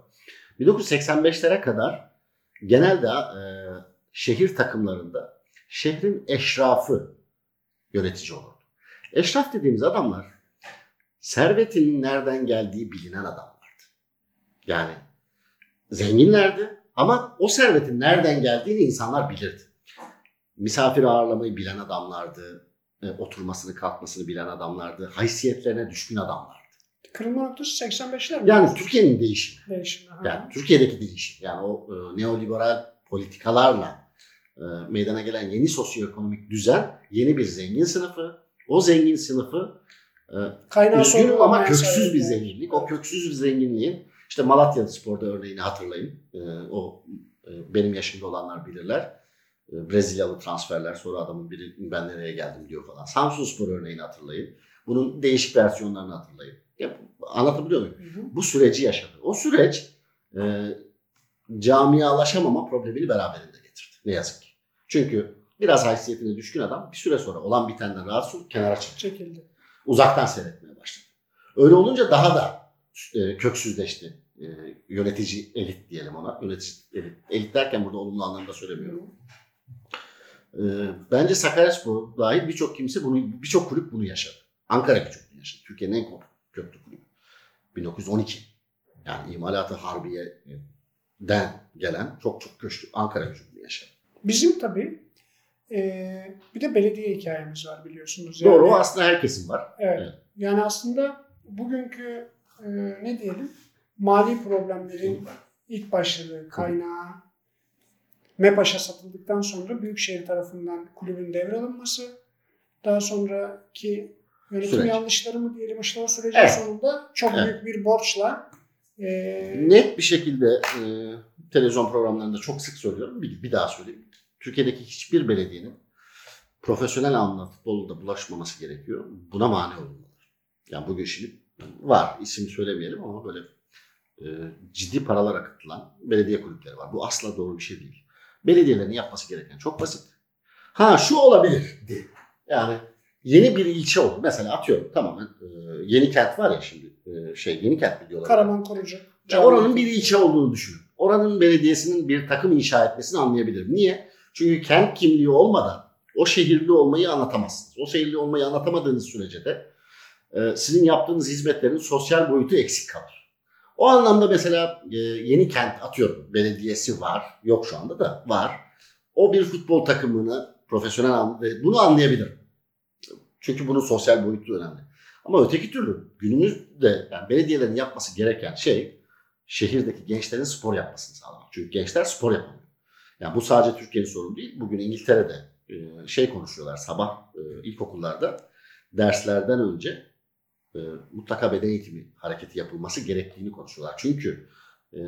1985'lere 0.59 1.61
kadar 1.61 2.09
genelde 2.65 3.07
e, 3.07 3.41
şehir 4.11 4.55
takımlarında 4.55 5.41
şehrin 5.69 6.23
eşrafı 6.27 7.15
yönetici 7.93 8.39
olurdu. 8.39 8.59
Eşraf 9.13 9.53
dediğimiz 9.53 9.83
adamlar 9.83 10.34
servetinin 11.25 12.01
nereden 12.01 12.45
geldiği 12.45 12.91
bilinen 12.91 13.19
adamlardı. 13.19 13.83
Yani 14.67 14.93
zenginlerdi 15.91 16.79
ama 16.95 17.35
o 17.39 17.47
servetin 17.47 17.99
nereden 17.99 18.41
geldiğini 18.41 18.79
insanlar 18.79 19.29
bilirdi. 19.29 19.61
Misafir 20.57 21.03
ağırlamayı 21.03 21.57
bilen 21.57 21.79
adamlardı, 21.79 22.67
e, 23.03 23.09
oturmasını 23.11 23.75
kalkmasını 23.75 24.27
bilen 24.27 24.47
adamlardı, 24.47 25.11
haysiyetlerine 25.13 25.89
düşkün 25.89 26.15
adamlardı. 26.15 26.59
Kırılma 27.13 27.47
noktası 27.47 27.85
85'ler 27.85 28.43
mi? 28.43 28.49
Yani 28.49 28.73
Türkiye'nin 28.73 29.19
değişimi. 29.19 29.75
Değişimi. 29.75 30.09
ha. 30.09 30.21
Yani 30.25 30.53
Türkiye'deki 30.53 31.01
değişim 31.01 31.45
yani 31.47 31.61
o 31.61 31.87
e, 31.89 32.21
neoliberal 32.21 32.85
politikalarla 33.05 34.09
e, 34.57 34.63
meydana 34.89 35.21
gelen 35.21 35.49
yeni 35.49 35.67
sosyoekonomik 35.67 36.49
düzen 36.49 36.99
yeni 37.11 37.37
bir 37.37 37.45
zengin 37.45 37.83
sınıfı. 37.83 38.45
O 38.67 38.81
zengin 38.81 39.15
sınıfı 39.15 39.85
Kaynağı 40.69 41.01
üzgün 41.01 41.37
ama 41.39 41.65
köksüz 41.65 42.13
bir 42.13 42.21
sayılır. 42.21 42.39
zenginlik. 42.39 42.73
O 42.73 42.85
köksüz 42.85 43.29
bir 43.29 43.35
zenginliğin 43.35 44.07
işte 44.29 44.43
Malatya 44.43 44.87
Spor'da 44.87 45.25
örneğini 45.25 45.59
hatırlayın. 45.59 46.19
E, 46.33 46.39
o 46.71 47.03
e, 47.47 47.73
benim 47.73 47.93
yaşımda 47.93 48.27
olanlar 48.27 48.65
bilirler. 48.65 49.19
E, 49.71 49.89
Brezilyalı 49.89 50.39
transferler 50.39 50.93
sonra 50.93 51.17
adamın 51.17 51.51
biri 51.51 51.91
ben 51.91 52.07
nereye 52.07 52.31
geldim 52.31 52.69
diyor 52.69 52.87
falan. 52.87 53.05
Samsun 53.05 53.43
Spor 53.43 53.67
örneğini 53.67 54.01
hatırlayın. 54.01 54.55
Bunun 54.87 55.23
değişik 55.23 55.55
versiyonlarını 55.55 56.13
hatırlayın. 56.13 56.55
Ya, 56.79 56.97
anlatabiliyor 57.21 57.81
muyum? 57.81 57.95
Hı 57.97 58.19
hı. 58.19 58.23
bu 58.31 58.41
süreci 58.41 58.83
yaşadı. 58.83 59.11
O 59.23 59.33
süreç 59.33 59.89
e, 60.37 60.41
camialaşamama 61.59 62.69
problemini 62.69 63.09
beraberinde 63.09 63.57
getirdi. 63.57 63.95
Ne 64.05 64.13
yazık 64.13 64.41
ki. 64.41 64.47
Çünkü 64.87 65.35
biraz 65.59 65.85
haysiyetine 65.85 66.35
düşkün 66.37 66.61
adam 66.61 66.89
bir 66.91 66.97
süre 66.97 67.17
sonra 67.17 67.39
olan 67.39 67.67
bitenden 67.67 68.05
rahatsız 68.05 68.35
olup 68.35 68.51
kenara 68.51 68.79
çıktı. 68.79 68.97
Çekildi. 68.97 69.45
Uzaktan 69.85 70.25
seyretmeye 70.25 70.79
başladı. 70.79 71.05
Öyle 71.55 71.75
olunca 71.75 72.11
daha 72.11 72.35
da 72.35 72.71
e, 73.13 73.37
köksüzleşti. 73.37 74.19
E, 74.41 74.45
yönetici 74.89 75.51
elit 75.55 75.89
diyelim 75.89 76.15
ona. 76.15 76.39
Yönetici 76.41 76.73
elit. 76.93 77.17
Elit 77.29 77.53
derken 77.53 77.85
burada 77.85 77.97
olumlu 77.97 78.23
anlamda 78.23 78.53
söylemiyorum. 78.53 79.15
E, 80.53 80.63
bence 81.11 81.35
Sakaryaspor 81.35 82.17
dahil 82.17 82.47
birçok 82.47 82.75
kimse 82.77 83.03
bunu, 83.03 83.41
birçok 83.41 83.69
kulüp 83.69 83.91
bunu 83.91 84.05
yaşadı. 84.05 84.35
Ankara 84.69 84.97
gücü 84.97 85.19
bunu 85.31 85.39
yaşadı. 85.39 85.61
Türkiye'nin 85.67 85.95
en 85.95 86.05
köklü 86.51 86.83
kulübü. 86.83 87.01
1912. 87.75 88.39
Yani 89.05 89.33
imalatı 89.33 89.73
harbiyeden 89.73 91.63
gelen 91.77 92.19
çok 92.23 92.41
çok 92.41 92.59
köklü 92.59 92.89
Ankara 92.93 93.25
gücü 93.25 93.43
bunu 93.51 93.63
yaşadı. 93.63 93.89
Bizim 94.23 94.59
tabii 94.59 95.04
e, 95.71 96.37
bir 96.55 96.61
de 96.61 96.75
belediye 96.75 97.15
hikayemiz 97.15 97.67
var 97.67 97.85
biliyorsunuz. 97.85 98.41
Yani, 98.41 98.53
Doğru 98.53 98.67
o 98.69 98.73
aslında 98.73 99.05
herkesin 99.05 99.49
var. 99.49 99.61
Evet. 99.79 99.99
Evet. 100.01 100.13
Yani 100.37 100.61
aslında 100.61 101.25
bugünkü 101.49 102.27
e, 102.63 102.69
ne 103.03 103.19
diyelim 103.19 103.51
mali 103.97 104.43
problemlerin 104.43 105.27
ilk 105.69 105.91
başladığı 105.91 106.49
kaynağı 106.49 107.05
MEPAŞ'a 108.37 108.79
satıldıktan 108.79 109.41
sonra 109.41 109.81
Büyükşehir 109.81 110.25
tarafından 110.25 110.89
kulübün 110.95 111.33
devralınması 111.33 112.17
daha 112.85 113.01
sonraki 113.01 114.15
yönetim 114.51 114.71
Süreç. 114.71 114.89
yanlışları 114.89 115.39
mı 115.39 115.55
diyelim 115.57 115.81
işte 115.81 115.99
o 115.99 116.07
sürecin 116.07 116.39
Evet. 116.39 116.51
sonunda 116.51 117.11
çok 117.13 117.31
Evet. 117.37 117.63
büyük 117.63 117.65
bir 117.65 117.85
borçla 117.85 118.51
e, 118.99 119.05
Net 119.69 119.97
bir 119.97 120.03
şekilde 120.03 120.45
e, 120.45 120.81
televizyon 121.51 121.91
programlarında 121.91 122.37
çok 122.37 122.61
sık 122.61 122.75
söylüyorum. 122.75 123.21
Bir, 123.21 123.43
bir 123.43 123.51
daha 123.51 123.67
söyleyeyim. 123.67 124.05
Türkiye'deki 124.45 124.83
hiçbir 124.83 125.27
belediyenin 125.27 125.73
profesyonel 126.61 127.13
anlamda 127.13 127.45
futbolda 127.45 128.01
bulaşmaması 128.01 128.59
gerekiyor. 128.59 129.05
Buna 129.31 129.47
mani 129.47 129.73
olmalılar. 129.73 130.31
Yani 130.69 130.87
bugün 130.87 131.05
şimdi 131.05 131.35
var 131.79 132.17
isim 132.21 132.47
söylemeyelim 132.47 133.03
ama 133.03 133.25
böyle 133.25 133.39
e, 134.21 134.25
ciddi 134.71 135.05
paralar 135.05 135.35
akıtılan 135.35 135.93
belediye 136.01 136.41
kulüpleri 136.41 136.77
var. 136.77 136.93
Bu 136.93 137.05
asla 137.05 137.37
doğru 137.37 137.57
bir 137.57 137.63
şey 137.63 137.79
değil. 137.79 138.05
Belediyelerin 138.43 138.91
yapması 138.91 139.29
gereken 139.29 139.57
çok 139.57 139.79
basit. 139.79 140.01
Ha 140.73 140.97
şu 140.97 141.15
olabilirdi. 141.15 142.07
Yani 142.47 142.77
yeni 143.23 143.55
bir 143.55 143.65
ilçe 143.65 143.99
oldu. 143.99 144.19
Mesela 144.23 144.53
atıyorum 144.53 144.91
tamamen 144.93 145.25
e, 145.25 145.47
yeni 145.83 146.11
kent 146.11 146.39
var 146.39 146.51
ya 146.51 146.61
şimdi 146.61 146.93
e, 147.05 147.35
şey 147.35 147.63
yeni 147.63 147.79
kent 147.79 148.01
mi 148.01 148.09
diyorlar. 148.09 148.27
Karaman 148.27 148.63
Korucu. 148.63 148.97
Ya 149.31 149.43
oranın 149.43 149.75
bir 149.75 149.87
ilçe 149.87 150.17
olduğunu 150.17 150.51
düşünün. 150.51 150.81
Oranın 150.97 151.41
belediyesinin 151.41 152.09
bir 152.09 152.27
takım 152.27 152.51
inşa 152.51 152.85
etmesini 152.85 153.19
anlayabilirim. 153.19 153.75
Niye? 153.75 154.14
Çünkü 154.35 154.61
kent 154.61 154.97
kimliği 154.97 155.29
olmadan 155.29 155.85
o 156.15 156.25
şehirli 156.25 156.71
olmayı 156.71 157.11
anlatamazsınız. 157.11 157.77
O 157.79 157.87
şehirli 157.87 158.17
olmayı 158.17 158.45
anlatamadığınız 158.45 159.05
sürece 159.05 159.45
de 159.45 159.71
e, 160.33 160.55
sizin 160.55 160.85
yaptığınız 160.85 161.29
hizmetlerin 161.29 161.77
sosyal 161.77 162.31
boyutu 162.31 162.55
eksik 162.55 162.89
kalır. 162.89 163.31
O 163.77 163.87
anlamda 163.87 164.27
mesela 164.27 164.83
e, 164.91 164.97
yeni 164.97 165.49
kent 165.49 165.83
atıyorum 165.83 166.33
belediyesi 166.33 167.01
var. 167.01 167.23
Yok 167.43 167.67
şu 167.67 167.77
anda 167.77 167.99
da 167.99 168.25
var. 168.27 168.51
O 169.15 169.33
bir 169.33 169.43
futbol 169.43 169.85
takımını 169.85 170.55
profesyonel 170.67 171.11
anlamda 171.11 171.63
bunu 171.63 171.79
anlayabilirim. 171.79 172.39
Çünkü 173.39 173.67
bunun 173.67 173.79
sosyal 173.79 174.25
boyutu 174.25 174.53
önemli. 174.53 174.81
Ama 175.25 175.45
öteki 175.45 175.71
türlü 175.71 176.11
günümüzde 176.19 177.07
yani 177.11 177.29
belediyelerin 177.29 177.75
yapması 177.75 178.17
gereken 178.17 178.55
şey 178.55 179.01
şehirdeki 179.45 180.05
gençlerin 180.05 180.43
spor 180.43 180.73
yapmasını 180.73 181.15
sağlamak. 181.15 181.47
Çünkü 181.51 181.69
gençler 181.69 182.03
spor 182.03 182.31
yapamıyor. 182.31 182.64
Yani 183.19 183.35
bu 183.35 183.41
sadece 183.41 183.77
Türkiye'nin 183.77 184.09
sorunu 184.09 184.35
değil. 184.35 184.59
Bugün 184.59 184.79
İngiltere'de 184.79 185.49
e, 185.69 186.07
şey 186.07 186.29
konuşuyorlar 186.29 186.77
sabah 186.77 187.21
e, 187.35 187.63
ilkokullarda 187.63 188.49
derslerden 188.93 189.59
önce 189.59 190.05
e, 190.75 190.79
mutlaka 191.11 191.51
beden 191.51 191.67
eğitimi 191.67 192.07
hareketi 192.15 192.59
yapılması 192.59 193.01
gerektiğini 193.01 193.51
konuşuyorlar. 193.51 193.95
Çünkü 193.97 194.49
e, 194.93 194.99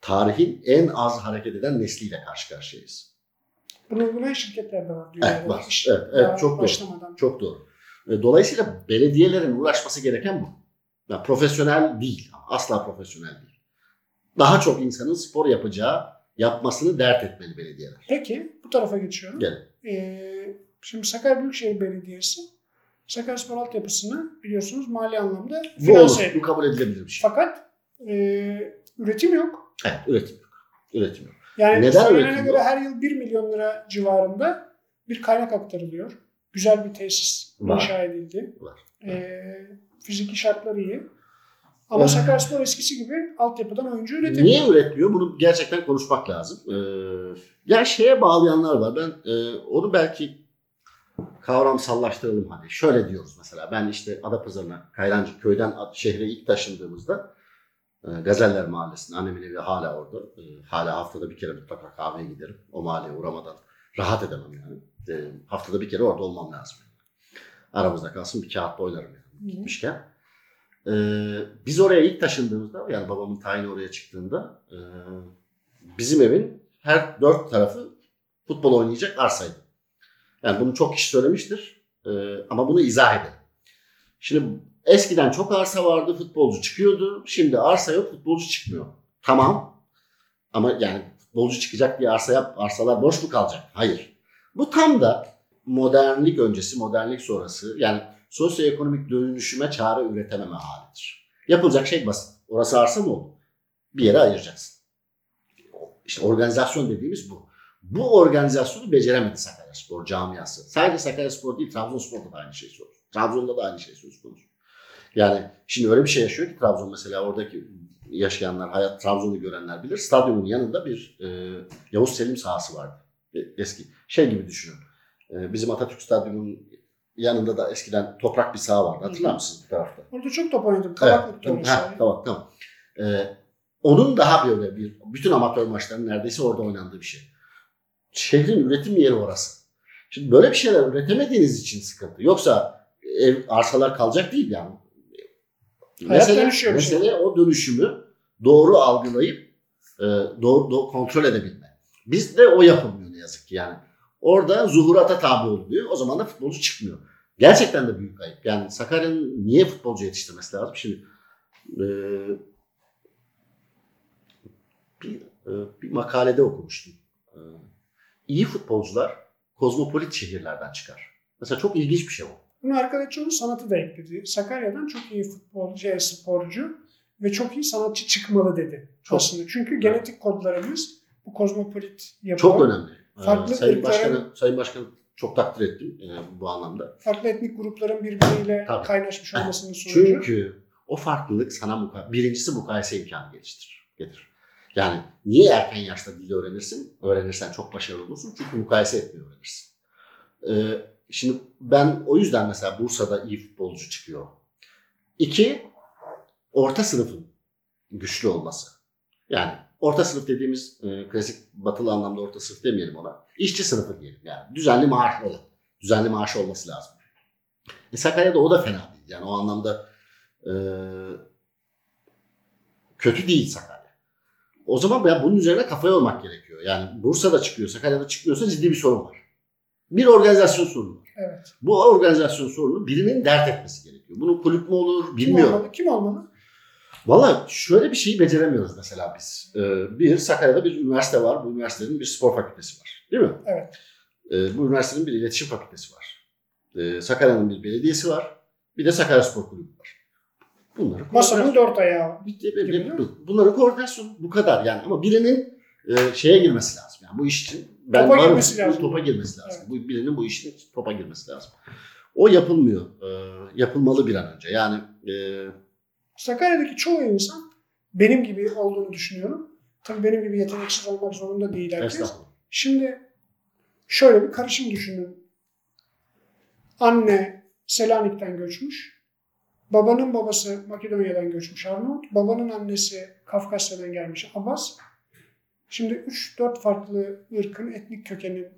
tarihin 0.00 0.62
en 0.66 0.88
az 0.88 1.20
hareket 1.20 1.56
eden 1.56 1.80
nesliyle 1.82 2.22
karşı 2.26 2.54
karşıyayız. 2.54 3.14
Bunu 3.90 4.04
uygulayan 4.04 4.32
şirketler 4.32 4.88
de 4.88 4.92
var. 4.92 5.08
Evet 5.22 5.48
var. 5.48 5.84
Evet, 5.88 6.08
evet 6.12 6.38
çok 6.38 6.58
doğru. 6.60 7.16
Çok 7.16 7.40
doğru. 7.40 7.66
Dolayısıyla 8.08 8.84
belediyelerin 8.88 9.56
uğraşması 9.56 10.02
gereken 10.02 10.42
bu. 10.42 10.48
Yani 11.12 11.22
profesyonel 11.22 12.00
değil. 12.00 12.30
Asla 12.48 12.84
profesyonel 12.84 13.42
değil. 13.42 13.60
Daha 14.38 14.60
çok 14.60 14.82
insanın 14.82 15.14
spor 15.14 15.46
yapacağı, 15.46 16.13
yapmasını 16.38 16.98
dert 16.98 17.24
etmeli 17.24 17.56
belediyeler. 17.56 18.06
Peki 18.08 18.52
bu 18.64 18.70
tarafa 18.70 18.98
geçiyorum. 18.98 19.40
Gelin. 19.40 19.58
Ee, 19.86 20.56
şimdi 20.80 21.06
Sakarya 21.06 21.40
Büyükşehir 21.40 21.80
Belediyesi 21.80 22.40
Sakarya 23.06 23.38
Spor 23.38 23.56
altyapısını 23.56 24.30
biliyorsunuz 24.42 24.88
mali 24.88 25.18
anlamda 25.18 25.62
bu 25.78 25.98
olur. 25.98 26.32
Bu 26.34 26.42
kabul 26.42 26.64
edilebilir 26.64 27.06
bir 27.06 27.10
şey. 27.10 27.30
Fakat 27.30 27.70
e, 28.08 28.14
üretim 28.98 29.34
yok. 29.34 29.74
Evet 29.86 29.98
üretim 30.08 30.36
yok. 30.36 30.50
Üretim 30.94 31.24
yok. 31.24 31.34
Yani 31.58 31.86
Neden 31.86 32.04
söylenene 32.04 32.42
göre 32.42 32.62
her 32.62 32.82
yıl 32.82 33.00
1 33.00 33.16
milyon 33.16 33.52
lira 33.52 33.86
civarında 33.90 34.74
bir 35.08 35.22
kaynak 35.22 35.52
aktarılıyor. 35.52 36.18
Güzel 36.52 36.84
bir 36.84 36.94
tesis 36.94 37.56
var. 37.60 37.82
inşa 37.82 38.04
edildi. 38.04 38.54
Var. 38.60 38.78
E, 39.04 39.40
fiziki 40.02 40.36
şartları 40.36 40.80
iyi. 40.80 41.02
Ama 41.90 42.08
Sakaryaspor 42.08 42.60
eskisi 42.60 42.98
gibi 42.98 43.14
altyapıdan 43.38 43.92
oyuncu 43.92 44.16
üretemiyor. 44.16 44.46
Niye 44.46 44.68
üretmiyor? 44.68 45.12
Bunu 45.12 45.38
gerçekten 45.38 45.86
konuşmak 45.86 46.30
lazım. 46.30 46.58
Ee, 46.68 47.40
yani 47.66 47.86
şeye 47.86 48.20
bağlayanlar 48.20 48.76
var. 48.76 48.96
Ben 48.96 49.30
e, 49.32 49.58
onu 49.58 49.92
belki 49.92 50.44
kavramsallaştıralım 51.40 52.48
hadi. 52.48 52.70
Şöyle 52.70 53.08
diyoruz 53.08 53.34
mesela. 53.38 53.68
Ben 53.72 53.88
işte 53.88 54.20
Adapazarı'na, 54.22 54.90
Kayrancı 54.92 55.40
köyden 55.40 55.74
şehre 55.92 56.24
ilk 56.24 56.46
taşındığımızda 56.46 57.34
e, 58.04 58.10
Gazeller 58.20 58.68
Mahallesi'nin 58.68 59.18
annemin 59.18 59.42
evi 59.42 59.56
hala 59.56 59.96
orada. 59.96 60.18
E, 60.18 60.42
hala 60.68 60.96
haftada 60.96 61.30
bir 61.30 61.36
kere 61.36 61.52
mutlaka 61.52 61.94
kahveye 61.96 62.28
giderim. 62.28 62.56
O 62.72 62.82
mahalleye 62.82 63.18
uğramadan 63.18 63.56
rahat 63.98 64.22
edemem 64.22 64.54
yani. 64.54 64.78
E, 65.08 65.32
haftada 65.46 65.80
bir 65.80 65.88
kere 65.88 66.02
orada 66.02 66.22
olmam 66.22 66.52
lazım. 66.52 66.78
Aramızda 67.72 68.12
kalsın 68.12 68.42
bir 68.42 68.52
kağıt 68.52 68.80
oynarım 68.80 69.10
yani 69.14 69.52
gitmişken. 69.52 70.13
E, 70.86 70.92
biz 71.66 71.80
oraya 71.80 72.00
ilk 72.00 72.20
taşındığımızda 72.20 72.86
yani 72.90 73.08
babamın 73.08 73.36
tayini 73.36 73.68
oraya 73.68 73.90
çıktığında 73.90 74.62
e, 74.70 74.78
bizim 75.98 76.22
evin 76.22 76.62
her 76.80 77.20
dört 77.20 77.50
tarafı 77.50 77.88
futbol 78.46 78.72
oynayacak 78.72 79.18
arsaydı. 79.18 79.54
Yani 80.42 80.60
bunu 80.60 80.74
çok 80.74 80.94
kişi 80.94 81.08
söylemiştir 81.08 81.84
e, 82.06 82.10
ama 82.50 82.68
bunu 82.68 82.80
izah 82.80 83.20
edelim. 83.20 83.38
Şimdi 84.20 84.60
eskiden 84.84 85.30
çok 85.30 85.52
arsa 85.52 85.84
vardı 85.84 86.14
futbolcu 86.14 86.62
çıkıyordu. 86.62 87.22
Şimdi 87.26 87.58
arsa 87.58 87.92
yok 87.92 88.10
futbolcu 88.10 88.48
çıkmıyor. 88.48 88.86
Tamam 89.22 89.82
ama 90.52 90.72
yani 90.72 91.02
futbolcu 91.18 91.60
çıkacak 91.60 92.00
bir 92.00 92.14
arsa 92.14 92.32
yap, 92.32 92.54
arsalar 92.56 93.02
boş 93.02 93.22
mu 93.22 93.28
kalacak? 93.28 93.62
Hayır. 93.74 94.16
Bu 94.54 94.70
tam 94.70 95.00
da 95.00 95.34
modernlik 95.66 96.38
öncesi, 96.38 96.78
modernlik 96.78 97.20
sonrası 97.20 97.76
yani 97.78 98.02
sosyoekonomik 98.34 99.10
dönüşüme 99.10 99.70
çare 99.70 100.04
üretememe 100.04 100.56
halidir. 100.56 101.30
Yapılacak 101.48 101.86
şey 101.86 102.06
basit. 102.06 102.34
Orası 102.48 102.80
arsa 102.80 103.00
mı 103.00 103.12
oldu? 103.12 103.34
Bir 103.94 104.04
yere 104.04 104.18
ayıracaksın. 104.18 104.80
İşte 106.04 106.26
organizasyon 106.26 106.90
dediğimiz 106.90 107.30
bu. 107.30 107.48
Bu 107.82 108.18
organizasyonu 108.18 108.92
beceremedi 108.92 109.36
Sakaryaspor 109.36 110.06
camiası. 110.06 110.70
Sadece 110.70 110.98
Sakaryaspor 110.98 111.58
değil 111.58 111.70
Trabzonspor'da 111.70 112.32
da 112.32 112.36
aynı 112.36 112.54
şey 112.54 112.68
söz 112.68 112.88
Trabzon'da 113.12 113.56
da 113.56 113.62
aynı 113.62 113.80
şey 113.80 113.94
söz 113.94 114.22
konusu. 114.22 114.44
Yani 115.14 115.50
şimdi 115.66 115.90
öyle 115.90 116.04
bir 116.04 116.08
şey 116.08 116.22
yaşıyor 116.22 116.48
ki 116.48 116.58
Trabzon 116.58 116.90
mesela 116.90 117.20
oradaki 117.20 117.68
yaşayanlar, 118.08 118.70
hayat 118.70 119.02
Trabzon'u 119.02 119.40
görenler 119.40 119.82
bilir. 119.82 119.96
Stadyumun 119.96 120.44
yanında 120.44 120.86
bir 120.86 121.18
e, 121.20 121.26
Yavuz 121.92 122.10
Selim 122.10 122.36
sahası 122.36 122.76
vardı. 122.76 122.94
E, 123.34 123.38
eski. 123.58 123.84
Şey 124.08 124.30
gibi 124.30 124.46
düşünün. 124.46 124.78
E, 125.30 125.52
bizim 125.52 125.70
Atatürk 125.70 126.02
Stadyumu'nun 126.02 126.73
yanında 127.16 127.56
da 127.56 127.70
eskiden 127.70 128.18
toprak 128.18 128.54
bir 128.54 128.58
saha 128.58 128.84
vardı. 128.84 129.04
Hatırlar 129.04 129.34
mısınız 129.34 129.64
bu 129.64 129.70
tarafta? 129.70 130.02
Orada 130.12 130.30
çok 130.30 130.50
top 130.50 130.66
oynadım. 130.66 130.94
Kabaklıkta 130.94 131.50
evet. 131.50 131.66
Ha, 131.68 131.94
tamam 131.98 132.22
tamam. 132.24 132.50
Ee, 132.98 133.36
onun 133.82 134.16
daha 134.16 134.48
böyle 134.48 134.76
bir 134.76 134.96
bütün 135.12 135.30
amatör 135.30 135.66
maçların 135.66 136.06
neredeyse 136.06 136.42
orada 136.42 136.62
oynandığı 136.62 137.00
bir 137.00 137.06
şey. 137.06 137.20
Şehrin 138.12 138.68
üretim 138.68 138.96
yeri 138.96 139.14
orası. 139.14 139.64
Şimdi 140.10 140.30
böyle 140.30 140.50
bir 140.50 140.56
şeyler 140.56 140.88
üretemediğiniz 140.88 141.60
için 141.60 141.80
sıkıntı. 141.80 142.22
Yoksa 142.22 142.84
ev 143.20 143.36
arsalar 143.48 143.96
kalacak 143.96 144.32
değil 144.32 144.50
yani. 144.50 144.70
Mesele, 146.00 146.44
mesele 146.44 146.80
şey. 146.80 147.14
o 147.14 147.36
dönüşümü 147.36 148.04
doğru 148.44 148.76
algılayıp 148.76 149.54
e, 149.98 150.04
doğru, 150.42 150.70
doğru 150.70 150.86
kontrol 150.86 151.24
edebilme. 151.24 151.78
Biz 152.06 152.36
de 152.36 152.48
o 152.48 152.62
yapılmıyor 152.62 153.12
ne 153.12 153.18
yazık 153.18 153.48
ki 153.48 153.54
yani. 153.54 153.76
Orada 154.24 154.66
zuhurata 154.66 155.18
tabi 155.18 155.48
oluyor. 155.48 155.90
O 155.90 155.96
zaman 155.96 156.18
da 156.18 156.24
futbolcu 156.24 156.60
çıkmıyor. 156.60 156.98
Gerçekten 157.38 157.88
de 157.88 157.98
büyük 157.98 158.20
ayıp. 158.20 158.46
Yani 158.46 158.70
Sakarya'nın 158.70 159.46
niye 159.46 159.64
futbolcu 159.64 160.04
yetiştirmesi 160.04 160.56
lazım? 160.56 160.76
Şimdi 160.76 161.04
e, 161.72 161.86
bir, 165.02 165.16
e, 165.46 165.52
bir 165.82 165.90
makalede 165.90 166.42
okumuştum. 166.42 166.92
E, 167.32 167.38
iyi 168.28 168.44
futbolcular 168.44 169.16
kozmopolit 169.56 170.12
şehirlerden 170.12 170.72
çıkar. 170.72 171.10
Mesela 171.40 171.58
çok 171.60 171.76
ilginç 171.76 172.08
bir 172.08 172.12
şey 172.12 172.26
o. 172.26 172.30
Bunu 172.62 172.78
arkadaşımın 172.78 173.28
sanatı 173.28 173.70
da 173.70 173.76
ekledi. 173.76 174.26
Sakarya'dan 174.26 174.86
çok 174.86 175.12
iyi 175.12 175.24
futbolcu, 175.24 175.88
sporcu 175.98 176.78
ve 177.22 177.32
çok 177.32 177.56
iyi 177.56 177.64
sanatçı 177.64 178.06
çıkmalı 178.06 178.56
dedi. 178.56 178.88
Çok. 179.02 179.16
Aslında. 179.16 179.48
Çünkü 179.48 179.80
genetik 179.80 180.20
kodlarımız 180.20 180.90
bu 181.26 181.32
kozmopolit 181.32 182.14
yapı. 182.22 182.42
Çok 182.42 182.60
önemli. 182.60 183.03
Farklı 183.16 183.54
Sayın 183.54 183.82
Başkanı, 183.82 184.32
Sayın 184.34 184.56
Başkanı 184.56 184.84
çok 185.16 185.36
takdir 185.36 185.68
ettim 185.68 185.98
e, 186.02 186.40
bu 186.40 186.48
anlamda. 186.48 186.96
Farklı 187.00 187.28
etnik 187.28 187.56
grupların 187.56 188.04
birbiriyle 188.04 188.64
Tabii. 188.68 188.86
kaynaşmış 188.86 189.34
olmasının 189.34 189.72
sonucu. 189.72 190.04
Çünkü 190.04 190.62
o 190.86 190.96
farklılık 190.96 191.52
sana 191.52 191.76
muka 191.76 192.12
birincisi 192.12 192.50
mukayese 192.50 193.00
imkanı 193.00 193.32
geliştirir. 193.32 193.88
Getir. 193.98 194.28
Yani 194.76 195.02
niye 195.26 195.50
erken 195.50 195.80
yaşta 195.80 196.18
dil 196.18 196.32
öğrenirsin? 196.32 196.96
Öğrenirsen 197.02 197.52
çok 197.52 197.74
başarılı 197.74 198.04
olursun. 198.04 198.34
Çünkü 198.38 198.56
mukayese 198.56 198.96
etmeyi 198.96 199.26
öğrenirsin. 199.26 199.74
Ee, 200.48 200.86
şimdi 201.10 201.38
ben 201.60 202.02
o 202.06 202.16
yüzden 202.16 202.48
mesela 202.48 202.78
Bursa'da 202.78 203.24
iyi 203.24 203.38
futbolcu 203.38 203.90
çıkıyor. 203.90 204.26
İki, 205.18 205.62
orta 206.52 206.84
sınıfın 206.84 207.26
güçlü 207.90 208.28
olması. 208.28 208.70
Yani 209.28 209.52
orta 209.80 210.04
sınıf 210.04 210.28
dediğimiz 210.28 210.80
e, 210.82 211.08
klasik 211.08 211.36
batılı 211.54 211.92
anlamda 211.92 212.20
orta 212.20 212.40
sınıf 212.40 212.64
demeyelim 212.64 212.96
ona. 212.96 213.24
İşçi 213.38 213.64
sınıfı 213.64 214.00
diyelim 214.00 214.20
yani. 214.24 214.54
Düzenli 214.54 214.86
maaş 214.86 215.22
olan. 215.22 215.40
Düzenli 215.80 216.08
maaş 216.08 216.36
olması 216.36 216.70
lazım. 216.70 216.92
E, 217.92 217.96
Sakarya'da 217.96 218.38
o 218.38 218.50
da 218.50 218.62
fena 218.62 218.92
değil. 218.94 219.04
Yani 219.08 219.24
o 219.24 219.32
anlamda 219.32 219.88
e, 220.46 220.52
kötü 222.98 223.28
değil 223.28 223.48
Sakarya. 223.48 223.94
O 224.66 224.78
zaman 224.78 225.08
ya 225.08 225.22
bunun 225.22 225.36
üzerine 225.36 225.66
kafaya 225.66 225.94
olmak 225.94 226.22
gerekiyor. 226.22 226.60
Yani 226.62 227.02
Bursa'da 227.02 227.42
çıkıyor, 227.42 227.68
Sakarya'da 227.68 228.08
çıkmıyorsa 228.08 228.50
ciddi 228.50 228.70
bir 228.70 228.74
sorun 228.76 229.04
var. 229.04 229.16
Bir 229.90 230.06
organizasyon 230.06 230.64
sorunu 230.64 230.96
var. 231.00 231.08
Evet. 231.16 231.54
Bu 231.62 231.82
organizasyon 231.82 232.48
sorunu 232.48 232.86
birinin 232.86 233.24
dert 233.24 233.48
etmesi 233.48 233.90
gerekiyor. 233.90 234.20
Bunu 234.20 234.42
kulüp 234.42 234.68
mü 234.68 234.74
olur 234.74 235.16
bilmiyorum. 235.16 235.52
Kim 235.52 235.52
olmalı? 235.52 235.72
Kim 235.72 235.88
olmalı? 235.88 236.30
Valla 237.06 237.46
şöyle 237.48 237.90
bir 237.90 237.96
şeyi 237.96 238.20
beceremiyoruz 238.20 238.76
mesela 238.76 239.14
biz. 239.18 239.52
Ee, 239.56 239.98
bir 239.98 240.18
Sakarya'da 240.18 240.64
bir 240.64 240.80
üniversite 240.80 241.22
var. 241.22 241.44
Bu 241.44 241.52
üniversitenin 241.52 242.00
bir 242.00 242.04
spor 242.04 242.34
fakültesi 242.36 242.80
var. 242.80 243.06
Değil 243.10 243.22
mi? 243.22 243.32
Evet. 243.46 243.74
Ee, 244.30 244.58
bu 244.58 244.66
üniversitenin 244.66 245.06
bir 245.06 245.12
iletişim 245.12 245.48
fakültesi 245.48 245.94
var. 245.94 246.28
Ee, 246.76 247.00
Sakarya'nın 247.00 247.50
bir 247.50 247.62
belediyesi 247.62 248.08
var. 248.08 248.36
Bir 248.76 248.84
de 248.84 248.92
Sakarya 248.92 249.22
Spor 249.22 249.48
Kulübü 249.48 249.78
var. 249.78 249.96
Bunları 250.78 251.02
Masanın 251.12 251.54
dört 251.54 251.78
ayağı. 251.78 252.26
Bitti, 252.26 252.56
bitti, 252.56 252.92
bunların 253.26 253.54
koordinasyon 253.54 254.16
bu 254.18 254.30
kadar 254.30 254.64
yani. 254.64 254.82
Ama 254.82 255.02
birinin 255.02 255.58
e, 255.88 256.14
şeye 256.14 256.38
girmesi 256.38 256.76
lazım. 256.78 257.00
Yani 257.02 257.18
bu 257.18 257.26
iş 257.26 257.44
için 257.44 257.68
ben 257.86 258.08
topa 258.08 258.26
girmesi 258.26 258.58
lazım. 258.58 258.82
topa 258.82 258.98
girmesi 258.98 259.40
lazım. 259.40 259.60
Evet. 259.60 259.70
Bu 259.70 259.88
birinin 259.88 260.16
bu 260.16 260.24
işin 260.24 260.54
topa 260.74 260.92
girmesi 260.92 261.30
lazım. 261.30 261.50
O 262.14 262.28
yapılmıyor. 262.28 262.86
E, 263.02 263.08
yapılmalı 263.54 264.06
bir 264.06 264.14
an 264.14 264.34
önce. 264.34 264.48
Yani 264.48 264.80
e, 265.08 265.12
Sakarya'daki 266.16 266.76
çoğu 266.76 267.02
insan 267.02 267.52
benim 267.94 268.24
gibi 268.24 268.50
olduğunu 268.50 268.92
düşünüyorum. 268.92 269.50
Tabii 269.84 270.04
benim 270.04 270.22
gibi 270.22 270.38
yeteneksiz 270.38 270.88
olmak 270.88 271.14
zorunda 271.14 271.52
değil 271.52 271.72
herkes. 271.72 272.12
Şimdi 272.50 273.00
şöyle 273.86 274.22
bir 274.22 274.32
karışım 274.32 274.70
düşünün. 274.70 275.28
Anne 276.80 277.44
Selanik'ten 277.66 278.36
göçmüş. 278.36 279.04
Babanın 279.70 280.14
babası 280.14 280.64
Makedonya'dan 280.68 281.30
göçmüş 281.30 281.66
Arnavut. 281.66 282.04
Babanın 282.14 282.48
annesi 282.48 283.08
Kafkasya'dan 283.24 283.92
gelmiş 283.92 284.32
Abbas. 284.34 284.76
Şimdi 285.68 285.94
3-4 285.94 286.60
farklı 286.60 287.26
ırkın 287.38 287.72
etnik 287.72 288.06
kökenin 288.06 288.48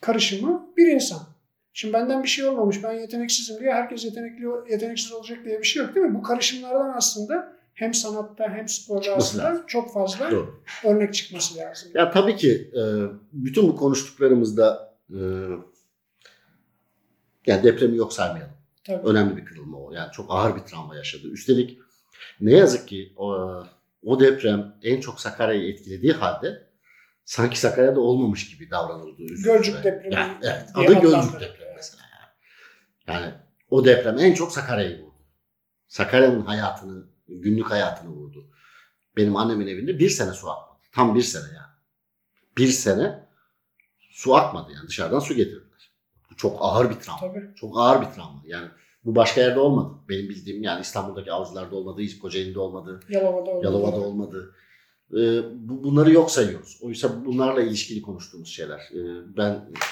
karışımı 0.00 0.72
bir 0.76 0.86
insan. 0.86 1.33
Şimdi 1.76 1.94
benden 1.94 2.22
bir 2.22 2.28
şey 2.28 2.44
olmamış, 2.44 2.82
ben 2.82 2.92
yeteneksizim 2.92 3.60
diye 3.60 3.72
herkes 3.72 4.04
yetenekli, 4.04 4.44
yeteneksiz 4.70 5.12
olacak 5.12 5.38
diye 5.44 5.58
bir 5.58 5.64
şey 5.64 5.82
yok 5.82 5.94
değil 5.94 6.06
mi? 6.06 6.14
Bu 6.14 6.22
karışımlardan 6.22 6.92
aslında 6.96 7.52
hem 7.74 7.94
sanatta 7.94 8.48
hem 8.50 8.68
sporda 8.68 9.14
aslında 9.14 9.44
lazım. 9.44 9.64
çok 9.66 9.94
fazla 9.94 10.30
Doğru. 10.30 10.60
örnek 10.84 11.14
çıkması 11.14 11.58
lazım. 11.58 11.90
Ya 11.94 12.10
tabii 12.10 12.36
ki 12.36 12.70
e, 12.76 12.82
bütün 13.32 13.68
bu 13.68 13.76
konuştuklarımızda 13.76 14.94
e, 15.10 15.20
yani 17.46 17.62
depremi 17.62 17.96
yok 17.96 18.12
saymayalım. 18.12 18.54
Tabii. 18.84 19.08
Önemli 19.08 19.36
bir 19.36 19.44
kırılma 19.44 19.78
o. 19.78 19.92
Yani 19.92 20.12
çok 20.12 20.26
ağır 20.28 20.56
bir 20.56 20.60
travma 20.60 20.96
yaşadı. 20.96 21.28
Üstelik 21.28 21.78
ne 22.40 22.52
yazık 22.52 22.88
ki 22.88 23.12
o, 23.16 23.52
o 24.04 24.20
deprem 24.20 24.74
en 24.82 25.00
çok 25.00 25.20
Sakarya'yı 25.20 25.72
etkilediği 25.72 26.12
halde 26.12 26.62
sanki 27.24 27.60
Sakarya'da 27.60 28.00
olmamış 28.00 28.50
gibi 28.50 28.70
davranıldı. 28.70 29.22
Gölcük 29.44 29.84
depremi 29.84 30.14
Yani, 30.14 30.32
evet. 30.42 30.64
Adı 30.74 31.00
Gölcük 31.00 31.40
depremi. 31.40 31.63
Yani. 33.08 33.34
o 33.70 33.84
deprem 33.84 34.18
en 34.18 34.34
çok 34.34 34.52
Sakarya'yı 34.52 35.02
vurdu. 35.02 35.14
Sakarya'nın 35.88 36.40
hayatını, 36.40 37.06
günlük 37.28 37.70
hayatını 37.70 38.10
vurdu. 38.10 38.50
Benim 39.16 39.36
annemin 39.36 39.66
evinde 39.66 39.98
bir 39.98 40.10
sene 40.10 40.32
su 40.32 40.50
akmadı. 40.50 40.80
Tam 40.92 41.14
bir 41.14 41.22
sene 41.22 41.44
yani. 41.44 41.74
Bir 42.58 42.68
sene 42.68 43.28
su 44.10 44.34
akmadı 44.34 44.72
yani. 44.72 44.88
Dışarıdan 44.88 45.18
su 45.18 45.34
getirdiler. 45.34 45.92
Bu 46.30 46.36
çok 46.36 46.56
ağır 46.60 46.90
bir 46.90 46.94
travma. 46.94 47.20
Tabii. 47.20 47.54
Çok 47.56 47.78
ağır 47.78 48.00
bir 48.00 48.06
travma. 48.06 48.42
Yani 48.46 48.68
bu 49.04 49.14
başka 49.14 49.40
yerde 49.40 49.60
olmadı. 49.60 49.94
Benim 50.08 50.28
bildiğim 50.28 50.62
yani 50.62 50.80
İstanbul'daki 50.80 51.32
avcılarda 51.32 51.76
olmadı, 51.76 52.02
Kocaeli'de 52.22 52.58
olmadı, 52.58 53.00
Yalova'da 53.08 53.50
oldu. 53.50 53.64
Yalova'da 53.64 53.96
olmadı. 53.96 54.54
Ee, 55.12 55.42
bu, 55.68 55.84
bunları 55.84 56.12
yok 56.12 56.30
sayıyoruz. 56.30 56.78
Oysa 56.82 57.24
bunlarla 57.24 57.62
ilişkili 57.62 58.02
konuştuğumuz 58.02 58.48
şeyler. 58.48 58.78
Ee, 58.78 59.36
ben 59.36 59.50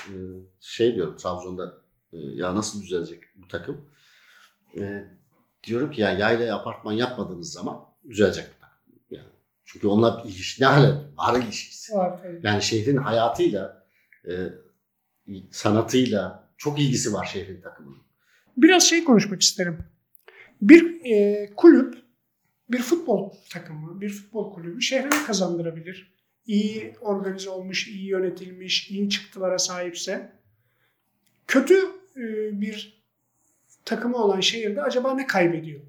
e, 0.09 0.15
şey 0.61 0.95
diyorum 0.95 1.17
Trabzon'da 1.17 1.82
ya 2.13 2.55
nasıl 2.55 2.83
düzelecek 2.83 3.23
bu 3.37 3.49
takım? 3.49 3.89
Ee, 4.77 5.05
diyorum 5.65 5.91
ki 5.91 6.01
ya 6.01 6.13
yayla 6.13 6.59
apartman 6.59 6.93
yapmadığınız 6.93 7.53
zaman 7.53 7.85
düzelecek 8.09 8.45
bu 8.57 8.61
takım. 8.61 8.79
Yani, 9.11 9.29
çünkü 9.65 9.87
onunla 9.87 10.23
ilişki 10.27 10.63
ne 10.63 10.67
hale? 10.67 10.95
Var 11.17 11.43
ilişkisi. 11.43 11.95
Var 11.95 12.23
tabii. 12.23 12.41
Yani 12.43 12.63
şehrin 12.63 12.97
hayatıyla, 12.97 13.87
e, 14.29 14.33
sanatıyla 15.51 16.49
çok 16.57 16.81
ilgisi 16.81 17.13
var 17.13 17.27
şehrin 17.27 17.61
takımının. 17.61 18.03
Biraz 18.57 18.83
şey 18.83 19.05
konuşmak 19.05 19.43
isterim. 19.43 19.79
Bir 20.63 21.05
e, 21.05 21.51
kulüp, 21.57 22.03
bir 22.69 22.83
futbol 22.83 23.33
takımı, 23.51 24.01
bir 24.01 24.09
futbol 24.09 24.55
kulübü 24.55 24.83
şehrini 24.83 25.27
kazandırabilir. 25.27 26.13
İyi 26.47 26.95
organize 27.01 27.51
olmuş, 27.51 27.89
iyi 27.89 28.09
yönetilmiş, 28.09 28.91
iyi 28.91 29.11
çıktılara 29.11 29.59
sahipse. 29.59 30.33
Kötü 31.47 31.75
e, 31.75 32.02
bir 32.53 33.03
takımı 33.85 34.17
olan 34.17 34.41
şehirde 34.41 34.83
acaba 34.83 35.15
ne 35.15 35.27
kaybediyor? 35.27 35.81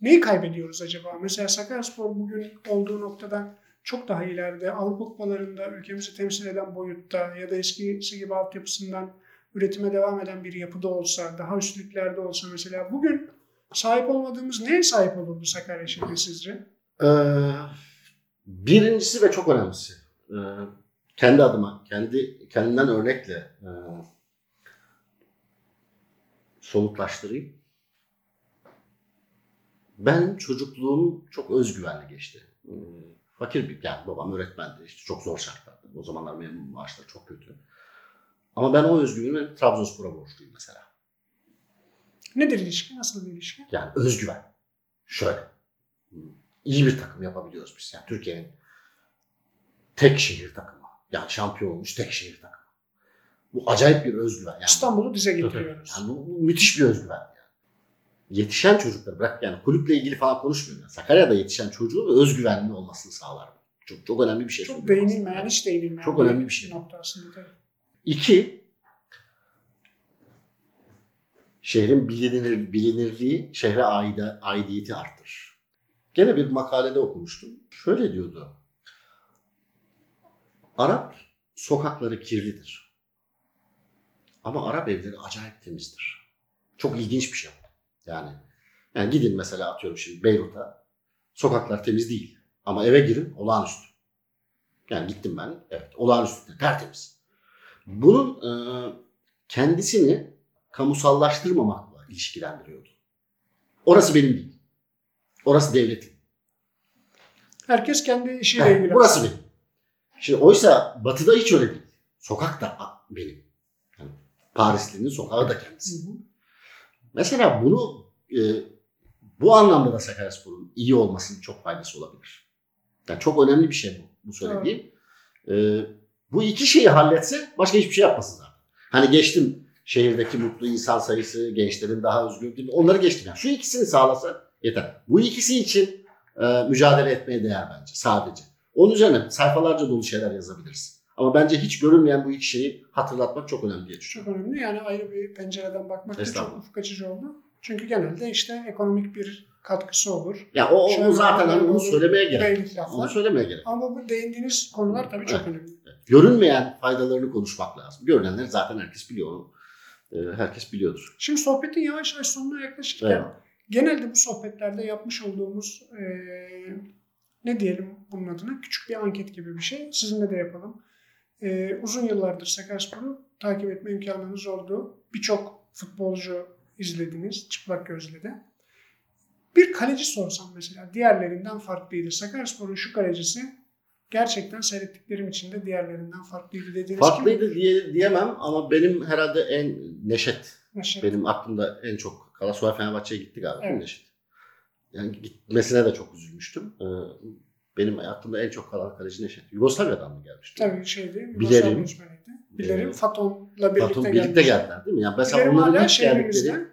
Neyi 0.00 0.20
kaybediyoruz 0.20 0.82
acaba? 0.82 1.08
Mesela 1.22 1.48
Sakaryaspor 1.48 2.16
bugün 2.16 2.52
olduğu 2.68 3.00
noktadan 3.00 3.54
çok 3.82 4.08
daha 4.08 4.24
ileride 4.24 4.72
Avrupa 4.72 5.04
kupalarında 5.04 5.68
ülkemizi 5.68 6.16
temsil 6.16 6.46
eden 6.46 6.74
boyutta 6.74 7.36
ya 7.36 7.50
da 7.50 7.56
eskisi 7.56 8.18
gibi 8.18 8.34
altyapısından 8.34 9.12
üretime 9.54 9.92
devam 9.92 10.20
eden 10.20 10.44
bir 10.44 10.52
yapıda 10.52 10.88
olsa, 10.88 11.38
daha 11.38 11.58
üstlüklerde 11.58 12.20
olsa 12.20 12.48
mesela 12.52 12.92
bugün 12.92 13.30
sahip 13.72 14.10
olmadığımız 14.10 14.60
neye 14.60 14.82
sahip 14.82 15.18
olurdu 15.18 15.44
Sakarya 15.44 15.86
şehri 15.86 16.16
sizce? 16.16 16.66
Ee, 17.02 17.06
birincisi 18.46 19.22
ve 19.22 19.30
çok 19.30 19.48
önemlisi. 19.48 19.92
Ee, 20.30 20.34
kendi 21.16 21.42
adıma, 21.42 21.84
kendi 21.88 22.48
kendimden 22.48 22.88
örnekle 22.88 23.34
e, 23.62 23.70
somutlaştırayım. 26.74 27.52
Ben 29.98 30.36
çocukluğum 30.36 31.24
çok 31.30 31.50
özgüvenli 31.50 32.08
geçti. 32.08 32.46
Ee, 32.68 32.72
fakir 33.38 33.68
bir, 33.68 33.82
yani 33.82 34.06
babam 34.06 34.32
öğretmendi. 34.32 34.84
işte 34.84 35.02
çok 35.04 35.22
zor 35.22 35.38
şartlarda. 35.38 35.80
O 35.96 36.02
zamanlar 36.02 36.34
memnun 36.34 36.70
maaşlar 36.70 37.06
çok 37.06 37.28
kötü. 37.28 37.54
Ama 38.56 38.74
ben 38.74 38.84
o 38.84 39.00
özgüveni 39.00 39.54
Trabzonspor'a 39.54 40.14
borçluyum 40.14 40.52
mesela. 40.54 40.86
Nedir 42.36 42.58
ilişki? 42.58 42.98
Nasıl 42.98 43.26
bir 43.26 43.32
ilişki? 43.32 43.66
Yani 43.72 43.90
özgüven. 43.96 44.52
Şöyle. 45.06 45.48
İyi 46.64 46.86
bir 46.86 46.98
takım 46.98 47.22
yapabiliyoruz 47.22 47.74
biz. 47.78 47.94
Yani 47.94 48.04
Türkiye'nin 48.06 48.48
tek 49.96 50.18
şehir 50.18 50.54
takımı. 50.54 50.86
Yani 51.12 51.30
şampiyon 51.30 51.70
olmuş 51.70 51.94
tek 51.94 52.12
şehir 52.12 52.40
takımı. 52.40 52.63
Bu 53.54 53.70
acayip 53.70 54.04
bir 54.04 54.14
özgüven. 54.14 54.52
Yani, 54.52 54.64
İstanbul'u 54.66 55.14
dize 55.14 55.32
getiriyoruz. 55.32 55.92
yani 55.98 56.08
bu, 56.08 56.26
bu 56.26 56.38
müthiş 56.38 56.78
bir 56.80 56.84
özgüven. 56.84 57.14
Yani. 57.14 57.28
Yetişen 58.30 58.78
çocuklar 58.78 59.18
bırak 59.18 59.42
yani 59.42 59.62
kulüple 59.62 59.94
ilgili 59.94 60.16
falan 60.16 60.38
konuşmuyorum. 60.38 60.82
Yani 60.82 60.92
Sakarya'da 60.92 61.34
yetişen 61.34 61.68
çocuğun 61.68 62.20
özgüvenli 62.20 62.72
olmasını 62.72 63.12
sağlar. 63.12 63.48
Çok 63.86 64.06
çok 64.06 64.20
önemli 64.20 64.44
bir 64.44 64.52
şey. 64.52 64.66
Çok 64.66 64.88
değinilmeyen, 64.88 65.36
aslında. 65.36 65.48
hiç 65.48 65.66
değinilmeyen 65.66 66.04
Çok 66.04 66.20
önemli 66.20 66.44
bir 66.44 66.50
şey. 66.50 66.70
İki, 68.04 68.64
şehrin 71.62 72.08
bilinir, 72.08 72.72
bilinirliği 72.72 73.50
şehre 73.52 73.84
aide, 73.84 74.22
aidiyeti 74.22 74.94
arttırır. 74.94 75.58
Gene 76.14 76.36
bir 76.36 76.50
makalede 76.50 76.98
okumuştum. 76.98 77.50
Şöyle 77.70 78.12
diyordu. 78.12 78.56
Arap 80.78 81.14
sokakları 81.54 82.20
kirlidir. 82.20 82.83
Ama 84.44 84.68
Arap 84.70 84.88
evleri 84.88 85.18
acayip 85.18 85.62
temizdir. 85.62 86.30
Çok 86.78 87.00
ilginç 87.00 87.32
bir 87.32 87.38
şey. 87.38 87.50
Yani, 88.06 88.30
yani 88.94 89.10
gidin 89.10 89.36
mesela 89.36 89.74
atıyorum 89.74 89.98
şimdi 89.98 90.22
Beyrut'a. 90.24 90.84
Sokaklar 91.34 91.84
temiz 91.84 92.10
değil. 92.10 92.38
Ama 92.64 92.86
eve 92.86 93.00
girin 93.00 93.34
olağanüstü. 93.38 93.86
Yani 94.90 95.06
gittim 95.06 95.36
ben. 95.36 95.54
Evet 95.70 95.92
olağanüstü. 95.96 96.58
Tertemiz. 96.58 97.18
Bunun 97.86 98.40
e, 98.42 98.50
kendisini 99.48 100.30
kamusallaştırmamakla 100.70 102.04
ilişkilendiriyordu. 102.08 102.88
Orası 103.84 104.14
benim 104.14 104.32
değil. 104.34 104.58
Orası 105.44 105.74
devletin. 105.74 106.12
Herkes 107.66 108.04
kendi 108.04 108.32
işiyle 108.38 108.64
Evet, 108.64 108.80
ilgili. 108.80 108.94
burası 108.94 109.24
benim. 109.24 109.38
Şimdi 110.20 110.38
oysa 110.42 111.00
batıda 111.04 111.32
hiç 111.32 111.52
öyle 111.52 111.70
değil. 111.70 111.82
Sokak 112.18 112.60
da 112.60 112.78
benim. 113.10 113.43
Parislinin 114.54 115.08
sokağı 115.08 115.48
da 115.48 115.58
kendisi. 115.58 116.06
Hı 116.06 116.10
hı. 116.10 116.14
Mesela 117.14 117.62
bunu 117.64 118.06
e, 118.32 118.40
bu 119.40 119.56
anlamda 119.56 119.92
da 119.92 119.98
Sakaryaspor'un 119.98 120.72
iyi 120.76 120.94
olmasının 120.94 121.40
çok 121.40 121.64
faydası 121.64 121.98
olabilir. 121.98 122.48
Yani 123.08 123.20
çok 123.20 123.48
önemli 123.48 123.68
bir 123.68 123.74
şey 123.74 124.02
bu, 124.02 124.28
bu 124.28 124.32
söylediğim. 124.32 124.92
E, 125.48 125.54
bu 126.32 126.42
iki 126.42 126.66
şeyi 126.66 126.88
halletse 126.88 127.48
başka 127.58 127.78
hiçbir 127.78 127.92
şey 127.92 128.02
yapmasın 128.02 128.38
zaten. 128.38 128.54
Hani 128.90 129.10
geçtim 129.10 129.64
şehirdeki 129.84 130.38
mutlu 130.38 130.66
insan 130.66 130.98
sayısı, 130.98 131.50
gençlerin 131.50 132.02
daha 132.02 132.26
özgür 132.26 132.56
değil? 132.56 132.68
Onları 132.72 132.98
geçtim. 132.98 133.26
Yani 133.26 133.38
şu 133.38 133.48
ikisini 133.48 133.86
sağlasa 133.86 134.44
yeter. 134.62 135.02
Bu 135.08 135.20
ikisi 135.20 135.58
için 135.58 136.06
e, 136.40 136.62
mücadele 136.68 137.10
etmeye 137.10 137.44
değer 137.44 137.68
bence 137.70 137.92
sadece. 137.94 138.44
Onun 138.74 138.94
üzerine 138.94 139.30
sayfalarca 139.30 139.88
dolu 139.88 140.04
şeyler 140.04 140.30
yazabiliriz. 140.30 141.03
Ama 141.16 141.34
bence 141.34 141.58
hiç 141.58 141.78
görünmeyen 141.78 142.24
bu 142.24 142.30
iki 142.32 142.44
şeyi 142.46 142.84
hatırlatmak 142.92 143.48
çok 143.48 143.64
önemli 143.64 143.88
diye. 143.88 143.98
Çok 143.98 144.28
önemli. 144.28 144.60
Yani 144.60 144.80
ayrı 144.80 145.12
bir 145.12 145.34
pencereden 145.34 145.88
bakmak 145.88 146.18
da 146.18 146.24
çok 146.24 146.58
ufuk 146.58 146.78
açıcı 146.78 147.12
oldu. 147.12 147.36
Çünkü 147.62 147.86
genelde 147.86 148.30
işte 148.30 148.64
ekonomik 148.68 149.14
bir 149.16 149.48
katkısı 149.62 150.14
olur. 150.14 150.46
Ya 150.54 150.70
o, 150.70 150.88
o 151.06 151.12
zaten 151.12 151.48
hani 151.48 151.62
onu 151.70 151.80
söylemeye 151.80 152.24
gerek. 152.24 152.70
Onu 152.94 153.08
söylemeye 153.08 153.48
gerek. 153.48 153.62
Ama 153.66 153.94
bu 153.94 154.08
değindiğiniz 154.08 154.72
konular 154.72 155.10
tabii 155.10 155.26
çok 155.26 155.40
Evet. 155.40 155.48
önemli. 155.48 155.72
Görünmeyen 156.06 156.78
faydalarını 156.80 157.30
konuşmak 157.30 157.78
lazım. 157.78 158.06
Görünenleri 158.06 158.46
zaten 158.46 158.78
herkes 158.78 159.10
biliyor. 159.10 159.40
Ee, 160.12 160.16
herkes 160.36 160.72
biliyordur. 160.72 161.14
Şimdi 161.18 161.40
sohbetin 161.40 161.80
yavaş 161.80 162.14
yavaş 162.14 162.26
sonuna 162.26 162.60
yaklaşırken 162.60 163.10
Evet. 163.10 163.24
genelde 163.70 164.10
bu 164.10 164.16
sohbetlerde 164.16 164.84
yapmış 164.86 165.22
olduğumuz 165.22 165.82
eee, 165.98 166.76
ne 167.44 167.60
diyelim 167.60 167.90
bunun 168.12 168.34
adına 168.34 168.60
küçük 168.60 168.88
bir 168.88 169.04
anket 169.04 169.34
gibi 169.34 169.56
bir 169.56 169.62
şey. 169.62 169.90
Sizinle 169.92 170.30
de 170.30 170.36
yapalım. 170.36 170.82
Eee, 171.44 171.80
uzun 171.82 172.06
yıllardır 172.06 172.46
Sakaryaspor'u 172.46 173.20
takip 173.40 173.70
etme 173.70 173.92
imkanınız 173.92 174.46
oldu. 174.46 174.96
Birçok 175.14 175.64
futbolcu 175.72 176.46
izlediniz 176.78 177.48
çıplak 177.48 177.86
gözle 177.86 178.22
de. 178.22 178.44
Bir 179.56 179.72
kaleci 179.72 180.04
sorsam 180.04 180.52
mesela 180.54 180.90
diğerlerinden 180.94 181.58
farklıydı. 181.58 182.10
Sakaryaspor'un 182.10 182.74
şu 182.74 182.92
kalecisi 182.92 183.40
gerçekten 184.10 184.60
seyrettiklerim 184.60 185.28
içinde 185.28 185.66
diğerlerinden 185.66 186.22
farklıydı 186.22 186.74
dediğiniz? 186.74 187.00
Farklıydı 187.00 187.54
diye, 187.54 187.94
diyemem 187.94 188.36
ama 188.38 188.70
benim 188.70 189.04
herhalde 189.04 189.40
en 189.40 189.76
Neşet. 190.04 190.58
Neşet. 190.74 191.02
Benim 191.02 191.26
aklımda 191.26 191.80
en 191.82 191.96
çok 191.96 192.32
Galatasaray 192.40 192.76
Fenerbahçe'ye 192.76 193.20
gitti 193.20 193.40
galiba 193.40 193.66
Evet. 193.66 193.80
Neşet? 193.80 194.04
Yani 194.92 195.22
gitmesine 195.22 195.84
de 195.84 195.94
çok 195.94 196.14
üzülmüştüm. 196.14 196.74
Ee, 196.80 196.84
benim 197.76 197.98
aklımda 197.98 198.42
en 198.42 198.50
çok 198.50 198.70
kalan 198.70 198.96
kaleci 198.96 199.24
Neşet. 199.24 199.44
Yugoslavya'dan 199.52 200.12
mı 200.12 200.24
gelmişti? 200.24 200.62
Tabii. 200.62 200.82
Bilerim. 201.10 201.32
Yugoslavya 201.40 201.72
göçmeniydi. 201.72 202.14
Bilerim. 202.50 202.88
Ee, 202.88 202.92
Faton'la 202.92 203.74
birlikte, 203.74 203.80
Faton 203.94 204.04
birlikte 204.04 204.42
geldiler 204.42 204.84
değil 204.86 204.96
mi? 204.96 205.02
Yani 205.02 205.14
mesela 205.18 205.38
Bilerim 205.38 205.58
onların 205.58 205.72
ilk 205.84 205.98
geldikleri, 205.98 206.14
şehrimizde. 206.34 206.64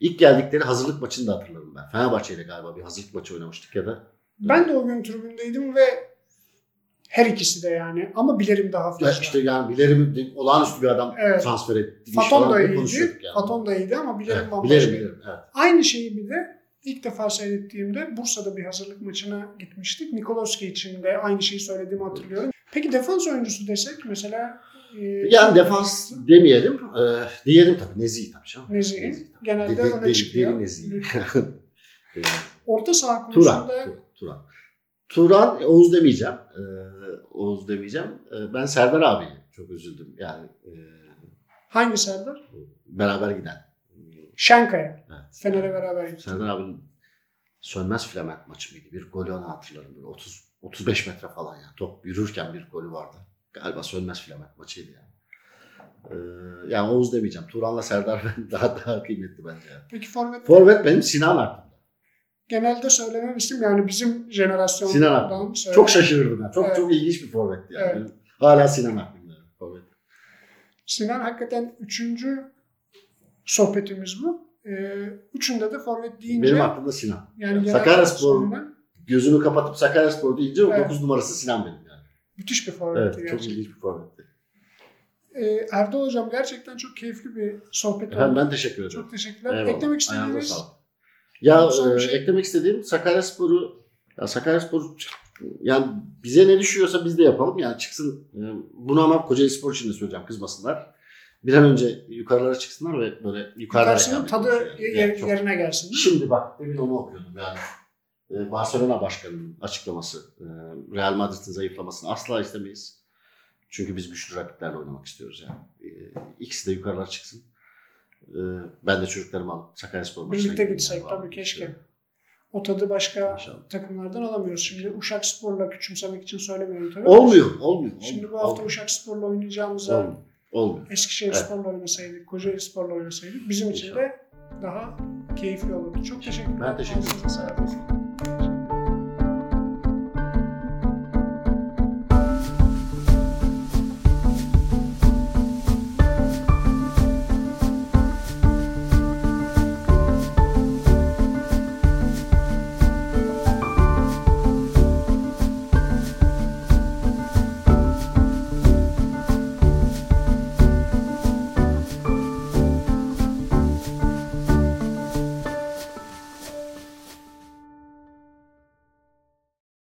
ilk 0.00 0.18
geldikleri 0.18 0.62
hazırlık 0.64 1.02
maçını 1.02 1.26
da 1.26 1.32
hatırlarım 1.34 1.74
ben. 1.76 1.88
Fenerbahçe 1.92 2.34
ile 2.34 2.42
galiba 2.42 2.76
bir 2.76 2.82
hazırlık 2.82 3.14
maçı 3.14 3.34
oynamıştık 3.34 3.76
ya 3.76 3.86
da. 3.86 4.02
Ben 4.40 4.68
de 4.68 4.76
o 4.76 4.86
gün 4.86 5.02
tribündeydim 5.02 5.76
ve 5.76 5.80
her 7.08 7.26
ikisi 7.26 7.62
de 7.62 7.68
yani 7.70 8.12
ama 8.14 8.38
Bilerim 8.38 8.72
daha 8.72 8.84
Ya 8.84 8.90
fazla. 8.92 9.10
işte 9.22 9.38
yani 9.38 9.74
Bilerim 9.74 10.32
olağanüstü 10.36 10.82
bir 10.82 10.86
adam 10.88 11.14
Evet. 11.18 11.42
transfer 11.42 11.76
etti. 11.76 12.12
Faton 12.12 12.52
da 12.52 12.60
iyiydi. 12.62 13.18
yani. 13.22 13.34
Faton 13.34 13.66
da 13.66 13.74
iyiydi 13.76 13.96
ama 13.96 14.18
Bilerim 14.18 14.38
Evet, 14.42 14.50
bambaşka. 14.52 14.74
Bilerim, 14.76 14.94
Bilerim. 14.94 15.18
Evet. 15.28 15.38
Aynı 15.54 15.84
şeyi 15.84 16.16
bir 16.16 16.28
de 16.28 16.55
ilk 16.86 17.04
defa 17.04 17.30
seyrettiğimde 17.30 18.16
Bursa'da 18.16 18.56
bir 18.56 18.64
hazırlık 18.64 19.02
maçına 19.02 19.54
gitmiştik. 19.58 20.12
Nikolovski 20.12 20.66
için 20.66 21.02
de 21.02 21.18
aynı 21.18 21.42
şeyi 21.42 21.60
söylediğimi 21.60 22.04
hatırlıyorum. 22.04 22.50
Peki 22.72 22.92
defans 22.92 23.26
oyuncusu 23.26 23.66
desek 23.68 23.94
mesela 24.08 24.60
e, 24.98 25.04
Yani 25.04 25.54
defans 25.56 26.12
demeyelim. 26.28 26.74
E, 26.74 27.02
diyelim 27.46 27.78
tabii 27.78 28.00
Nezih 28.02 28.32
tabii 28.32 28.46
canım. 28.46 28.66
Nezih. 28.70 29.02
Nezih 29.02 29.26
tabii. 29.34 29.44
Genelde 29.44 29.76
Deli- 29.76 29.92
öne 29.92 30.02
deli- 30.06 30.14
çıkıyor. 30.14 30.52
Deli 30.52 30.60
Nezih. 30.62 30.92
Orta 32.66 32.94
saha 32.94 33.22
konusunda 33.26 33.66
Turan. 33.66 33.94
Turan. 34.14 34.46
Turan, 35.08 35.62
Oğuz 35.64 35.92
demeyeceğim. 35.92 36.34
E, 36.34 36.62
Oğuz 37.30 37.68
demeyeceğim. 37.68 38.06
E, 38.08 38.54
ben 38.54 38.66
Serdar 38.66 39.00
abiye 39.02 39.30
çok 39.52 39.70
üzüldüm. 39.70 40.14
Yani 40.18 40.46
e, 40.64 40.70
hangi 41.68 41.96
Serdar? 41.96 42.48
beraber 42.86 43.30
giden. 43.30 43.66
Şenkaya. 44.36 45.05
Fener'e 45.42 45.72
beraber 45.72 46.08
gitti. 46.08 46.22
Serdar 46.22 46.48
abinin 46.48 46.84
Sönmez 47.60 48.06
Flement 48.06 48.48
maçı 48.48 48.74
mıydı? 48.74 48.88
Bir 48.92 49.10
golü 49.10 49.32
onu 49.32 49.48
hatırlarım. 49.48 49.94
Böyle 49.96 50.06
30, 50.06 50.44
35 50.62 51.06
metre 51.06 51.28
falan 51.28 51.54
yani. 51.54 51.74
Top 51.76 52.06
yürürken 52.06 52.54
bir 52.54 52.68
golü 52.70 52.90
vardı. 52.92 53.16
Galiba 53.52 53.82
Sönmez 53.82 54.22
Flement 54.22 54.58
maçıydı 54.58 54.90
yani. 54.92 55.06
Ee, 56.10 56.14
yani 56.68 56.90
Oğuz 56.90 57.12
demeyeceğim. 57.12 57.48
Turan'la 57.48 57.82
Serdar 57.82 58.22
daha 58.50 58.76
daha 58.76 59.02
kıymetli 59.02 59.44
bence. 59.44 59.68
Yani. 59.70 59.82
Peki 59.90 60.08
forvet? 60.08 60.46
Forvet 60.46 60.84
benim 60.84 61.02
Sinan 61.02 61.36
aklımda. 61.36 61.66
Genelde 62.48 62.90
söylememiştim 62.90 63.62
yani 63.62 63.86
bizim 63.86 64.32
jenerasyondan 64.32 64.92
Sinan 64.94 65.14
abi. 65.28 65.56
söyle- 65.56 65.74
Çok 65.74 65.90
şaşırdım 65.90 66.40
ben. 66.44 66.50
Çok 66.50 66.66
Evet. 66.66 66.76
çok 66.76 66.92
ilginç 66.92 67.22
bir 67.22 67.30
forvetti 67.30 67.74
yani. 67.74 67.92
Evet. 67.96 68.10
Hala 68.38 68.68
Sinan 68.68 68.90
yani, 68.96 69.32
Forvet. 69.58 69.82
Sinan 70.86 71.20
hakikaten 71.20 71.76
üçüncü 71.80 72.52
sohbetimiz 73.44 74.22
bu. 74.22 74.45
Ee, 74.66 75.12
üçünde 75.34 75.72
de 75.72 75.78
forvet 75.78 76.22
deyince 76.22 76.48
Benim 76.48 76.60
aklımda 76.60 76.92
Sinan. 76.92 77.30
yani 77.38 77.68
Sakaryaspor 77.70 78.48
gözünü 79.06 79.42
kapatıp 79.42 79.76
Sakaryaspor 79.76 80.36
deyince 80.36 80.64
o 80.64 80.72
Evet. 80.72 80.84
9 80.84 81.00
numarası 81.02 81.34
Sinan 81.34 81.64
benim 81.64 81.74
yani. 81.88 82.02
müthiş 82.36 82.66
bir 82.66 82.72
Evet, 82.72 82.78
forvetti 82.78 83.18
çok 83.18 83.28
gerçekten. 83.28 83.48
ilginç 83.50 83.68
bir 83.68 83.80
forvetti. 83.80 84.22
Ee, 85.34 85.66
Erdal 85.72 86.06
Hocam 86.06 86.30
gerçekten 86.30 86.76
çok 86.76 86.96
keyifli 86.96 87.36
bir 87.36 87.54
sohbet 87.72 88.12
Efendim 88.12 88.30
oldu. 88.30 88.36
ben 88.44 88.50
teşekkür 88.50 88.84
ederim. 88.84 88.90
Çok 89.02 89.10
teşekkürler. 89.10 89.54
Eyvallah. 89.54 89.76
Eklemek 89.76 90.00
istediğiniz. 90.00 90.54
Ya 91.40 91.68
bir 91.68 91.96
e, 91.96 91.98
şey- 92.00 92.16
eklemek 92.18 92.44
istediğim 92.44 92.84
Sakaryaspor'u 92.84 93.86
ya 94.20 94.26
Sakaryaspor 94.26 94.82
yani 95.60 95.86
bize 96.24 96.48
ne 96.48 96.58
düşüyorsa 96.58 97.04
biz 97.04 97.18
de 97.18 97.22
yapalım. 97.22 97.58
Yani 97.58 97.78
çıksın 97.78 98.28
e, 98.34 98.40
bunu 98.72 99.04
ama 99.04 99.24
Kocaeli 99.24 99.50
Spor 99.50 99.74
için 99.74 99.88
de 99.88 99.92
söyleyeceğim 99.92 100.26
kızmasınlar. 100.26 100.95
Bir 101.46 101.54
an 101.54 101.64
önce 101.64 102.04
yukarılara 102.08 102.54
çıksınlar 102.58 103.00
ve 103.00 103.24
böyle 103.24 103.38
yukarıda 103.56 103.90
yukarısının 103.90 104.26
tadı 104.26 104.48
yani. 104.48 104.82
yer- 104.82 105.08
Yani 105.08 105.18
çok- 105.18 105.28
yerine 105.28 105.54
gelsin. 105.56 105.92
Şimdi 105.92 106.30
bak 106.30 106.60
demin 106.60 106.76
onu 106.76 106.94
okuyordum 106.98 107.34
yani. 107.38 107.58
E, 108.30 108.50
Barcelona 108.52 109.00
başkanının 109.00 109.56
açıklaması. 109.60 110.18
e, 110.40 110.44
Real 110.96 111.14
Madrid'in 111.14 111.52
zayıflamasını 111.52 112.10
asla 112.12 112.40
istemeyiz. 112.40 113.00
Çünkü 113.68 113.96
biz 113.96 114.10
güçlü 114.10 114.36
rakiplerle 114.36 114.76
oynamak 114.76 115.06
istiyoruz 115.06 115.44
yani. 115.48 115.58
E, 115.80 116.12
İkisi 116.40 116.70
de 116.70 116.74
yukarılara 116.74 117.06
çıksın. 117.06 117.42
E, 118.28 118.38
Ben 118.82 119.02
de 119.02 119.06
çocuklarımı 119.06 119.52
alıp 119.52 119.78
Sakaryaspor 119.78 120.24
maçına 120.26 120.44
Birlikte 120.44 120.64
gitsek 120.64 120.98
yani. 121.00 121.08
tabii 121.08 121.30
keşke. 121.30 121.74
O 122.52 122.62
tadı 122.62 122.90
başka 122.90 123.32
İnşallah. 123.34 123.68
takımlardan 123.68 124.22
alamıyoruz. 124.22 124.62
Şimdi 124.62 124.90
Uşak 124.98 125.26
Spor'la 125.26 125.68
küçümsemek 125.70 126.22
için 126.22 126.38
söylemiyorum 126.38 126.92
tabii. 126.94 127.08
Olmuyor, 127.08 127.60
olmuyor. 127.60 127.94
Şimdi 128.00 128.22
bu 128.22 128.26
olmuyor, 128.26 128.38
hafta 128.40 128.48
olmuyor. 128.52 128.66
Uşak 128.66 128.90
Spor'la 128.90 129.26
oynayacağımıza 129.26 129.98
Olmuyor. 129.98 130.16
Olmuyor. 130.56 130.86
Eskişehir 130.90 131.32
Evet. 131.32 131.44
Spor'la 131.44 131.68
oynasaydık, 131.68 132.26
Kocaeli 132.26 132.60
Spor'la 132.60 132.94
oynasaydık 132.94 133.48
bizim 133.48 133.70
için 133.70 133.94
de 133.94 134.20
daha 134.62 134.96
keyifli 135.36 135.74
olurdu. 135.74 136.04
Çok 136.04 136.22
teşekkürler. 136.22 136.60
Ben 136.60 136.76
teşekkür 136.76 137.00
ederim. 137.00 138.05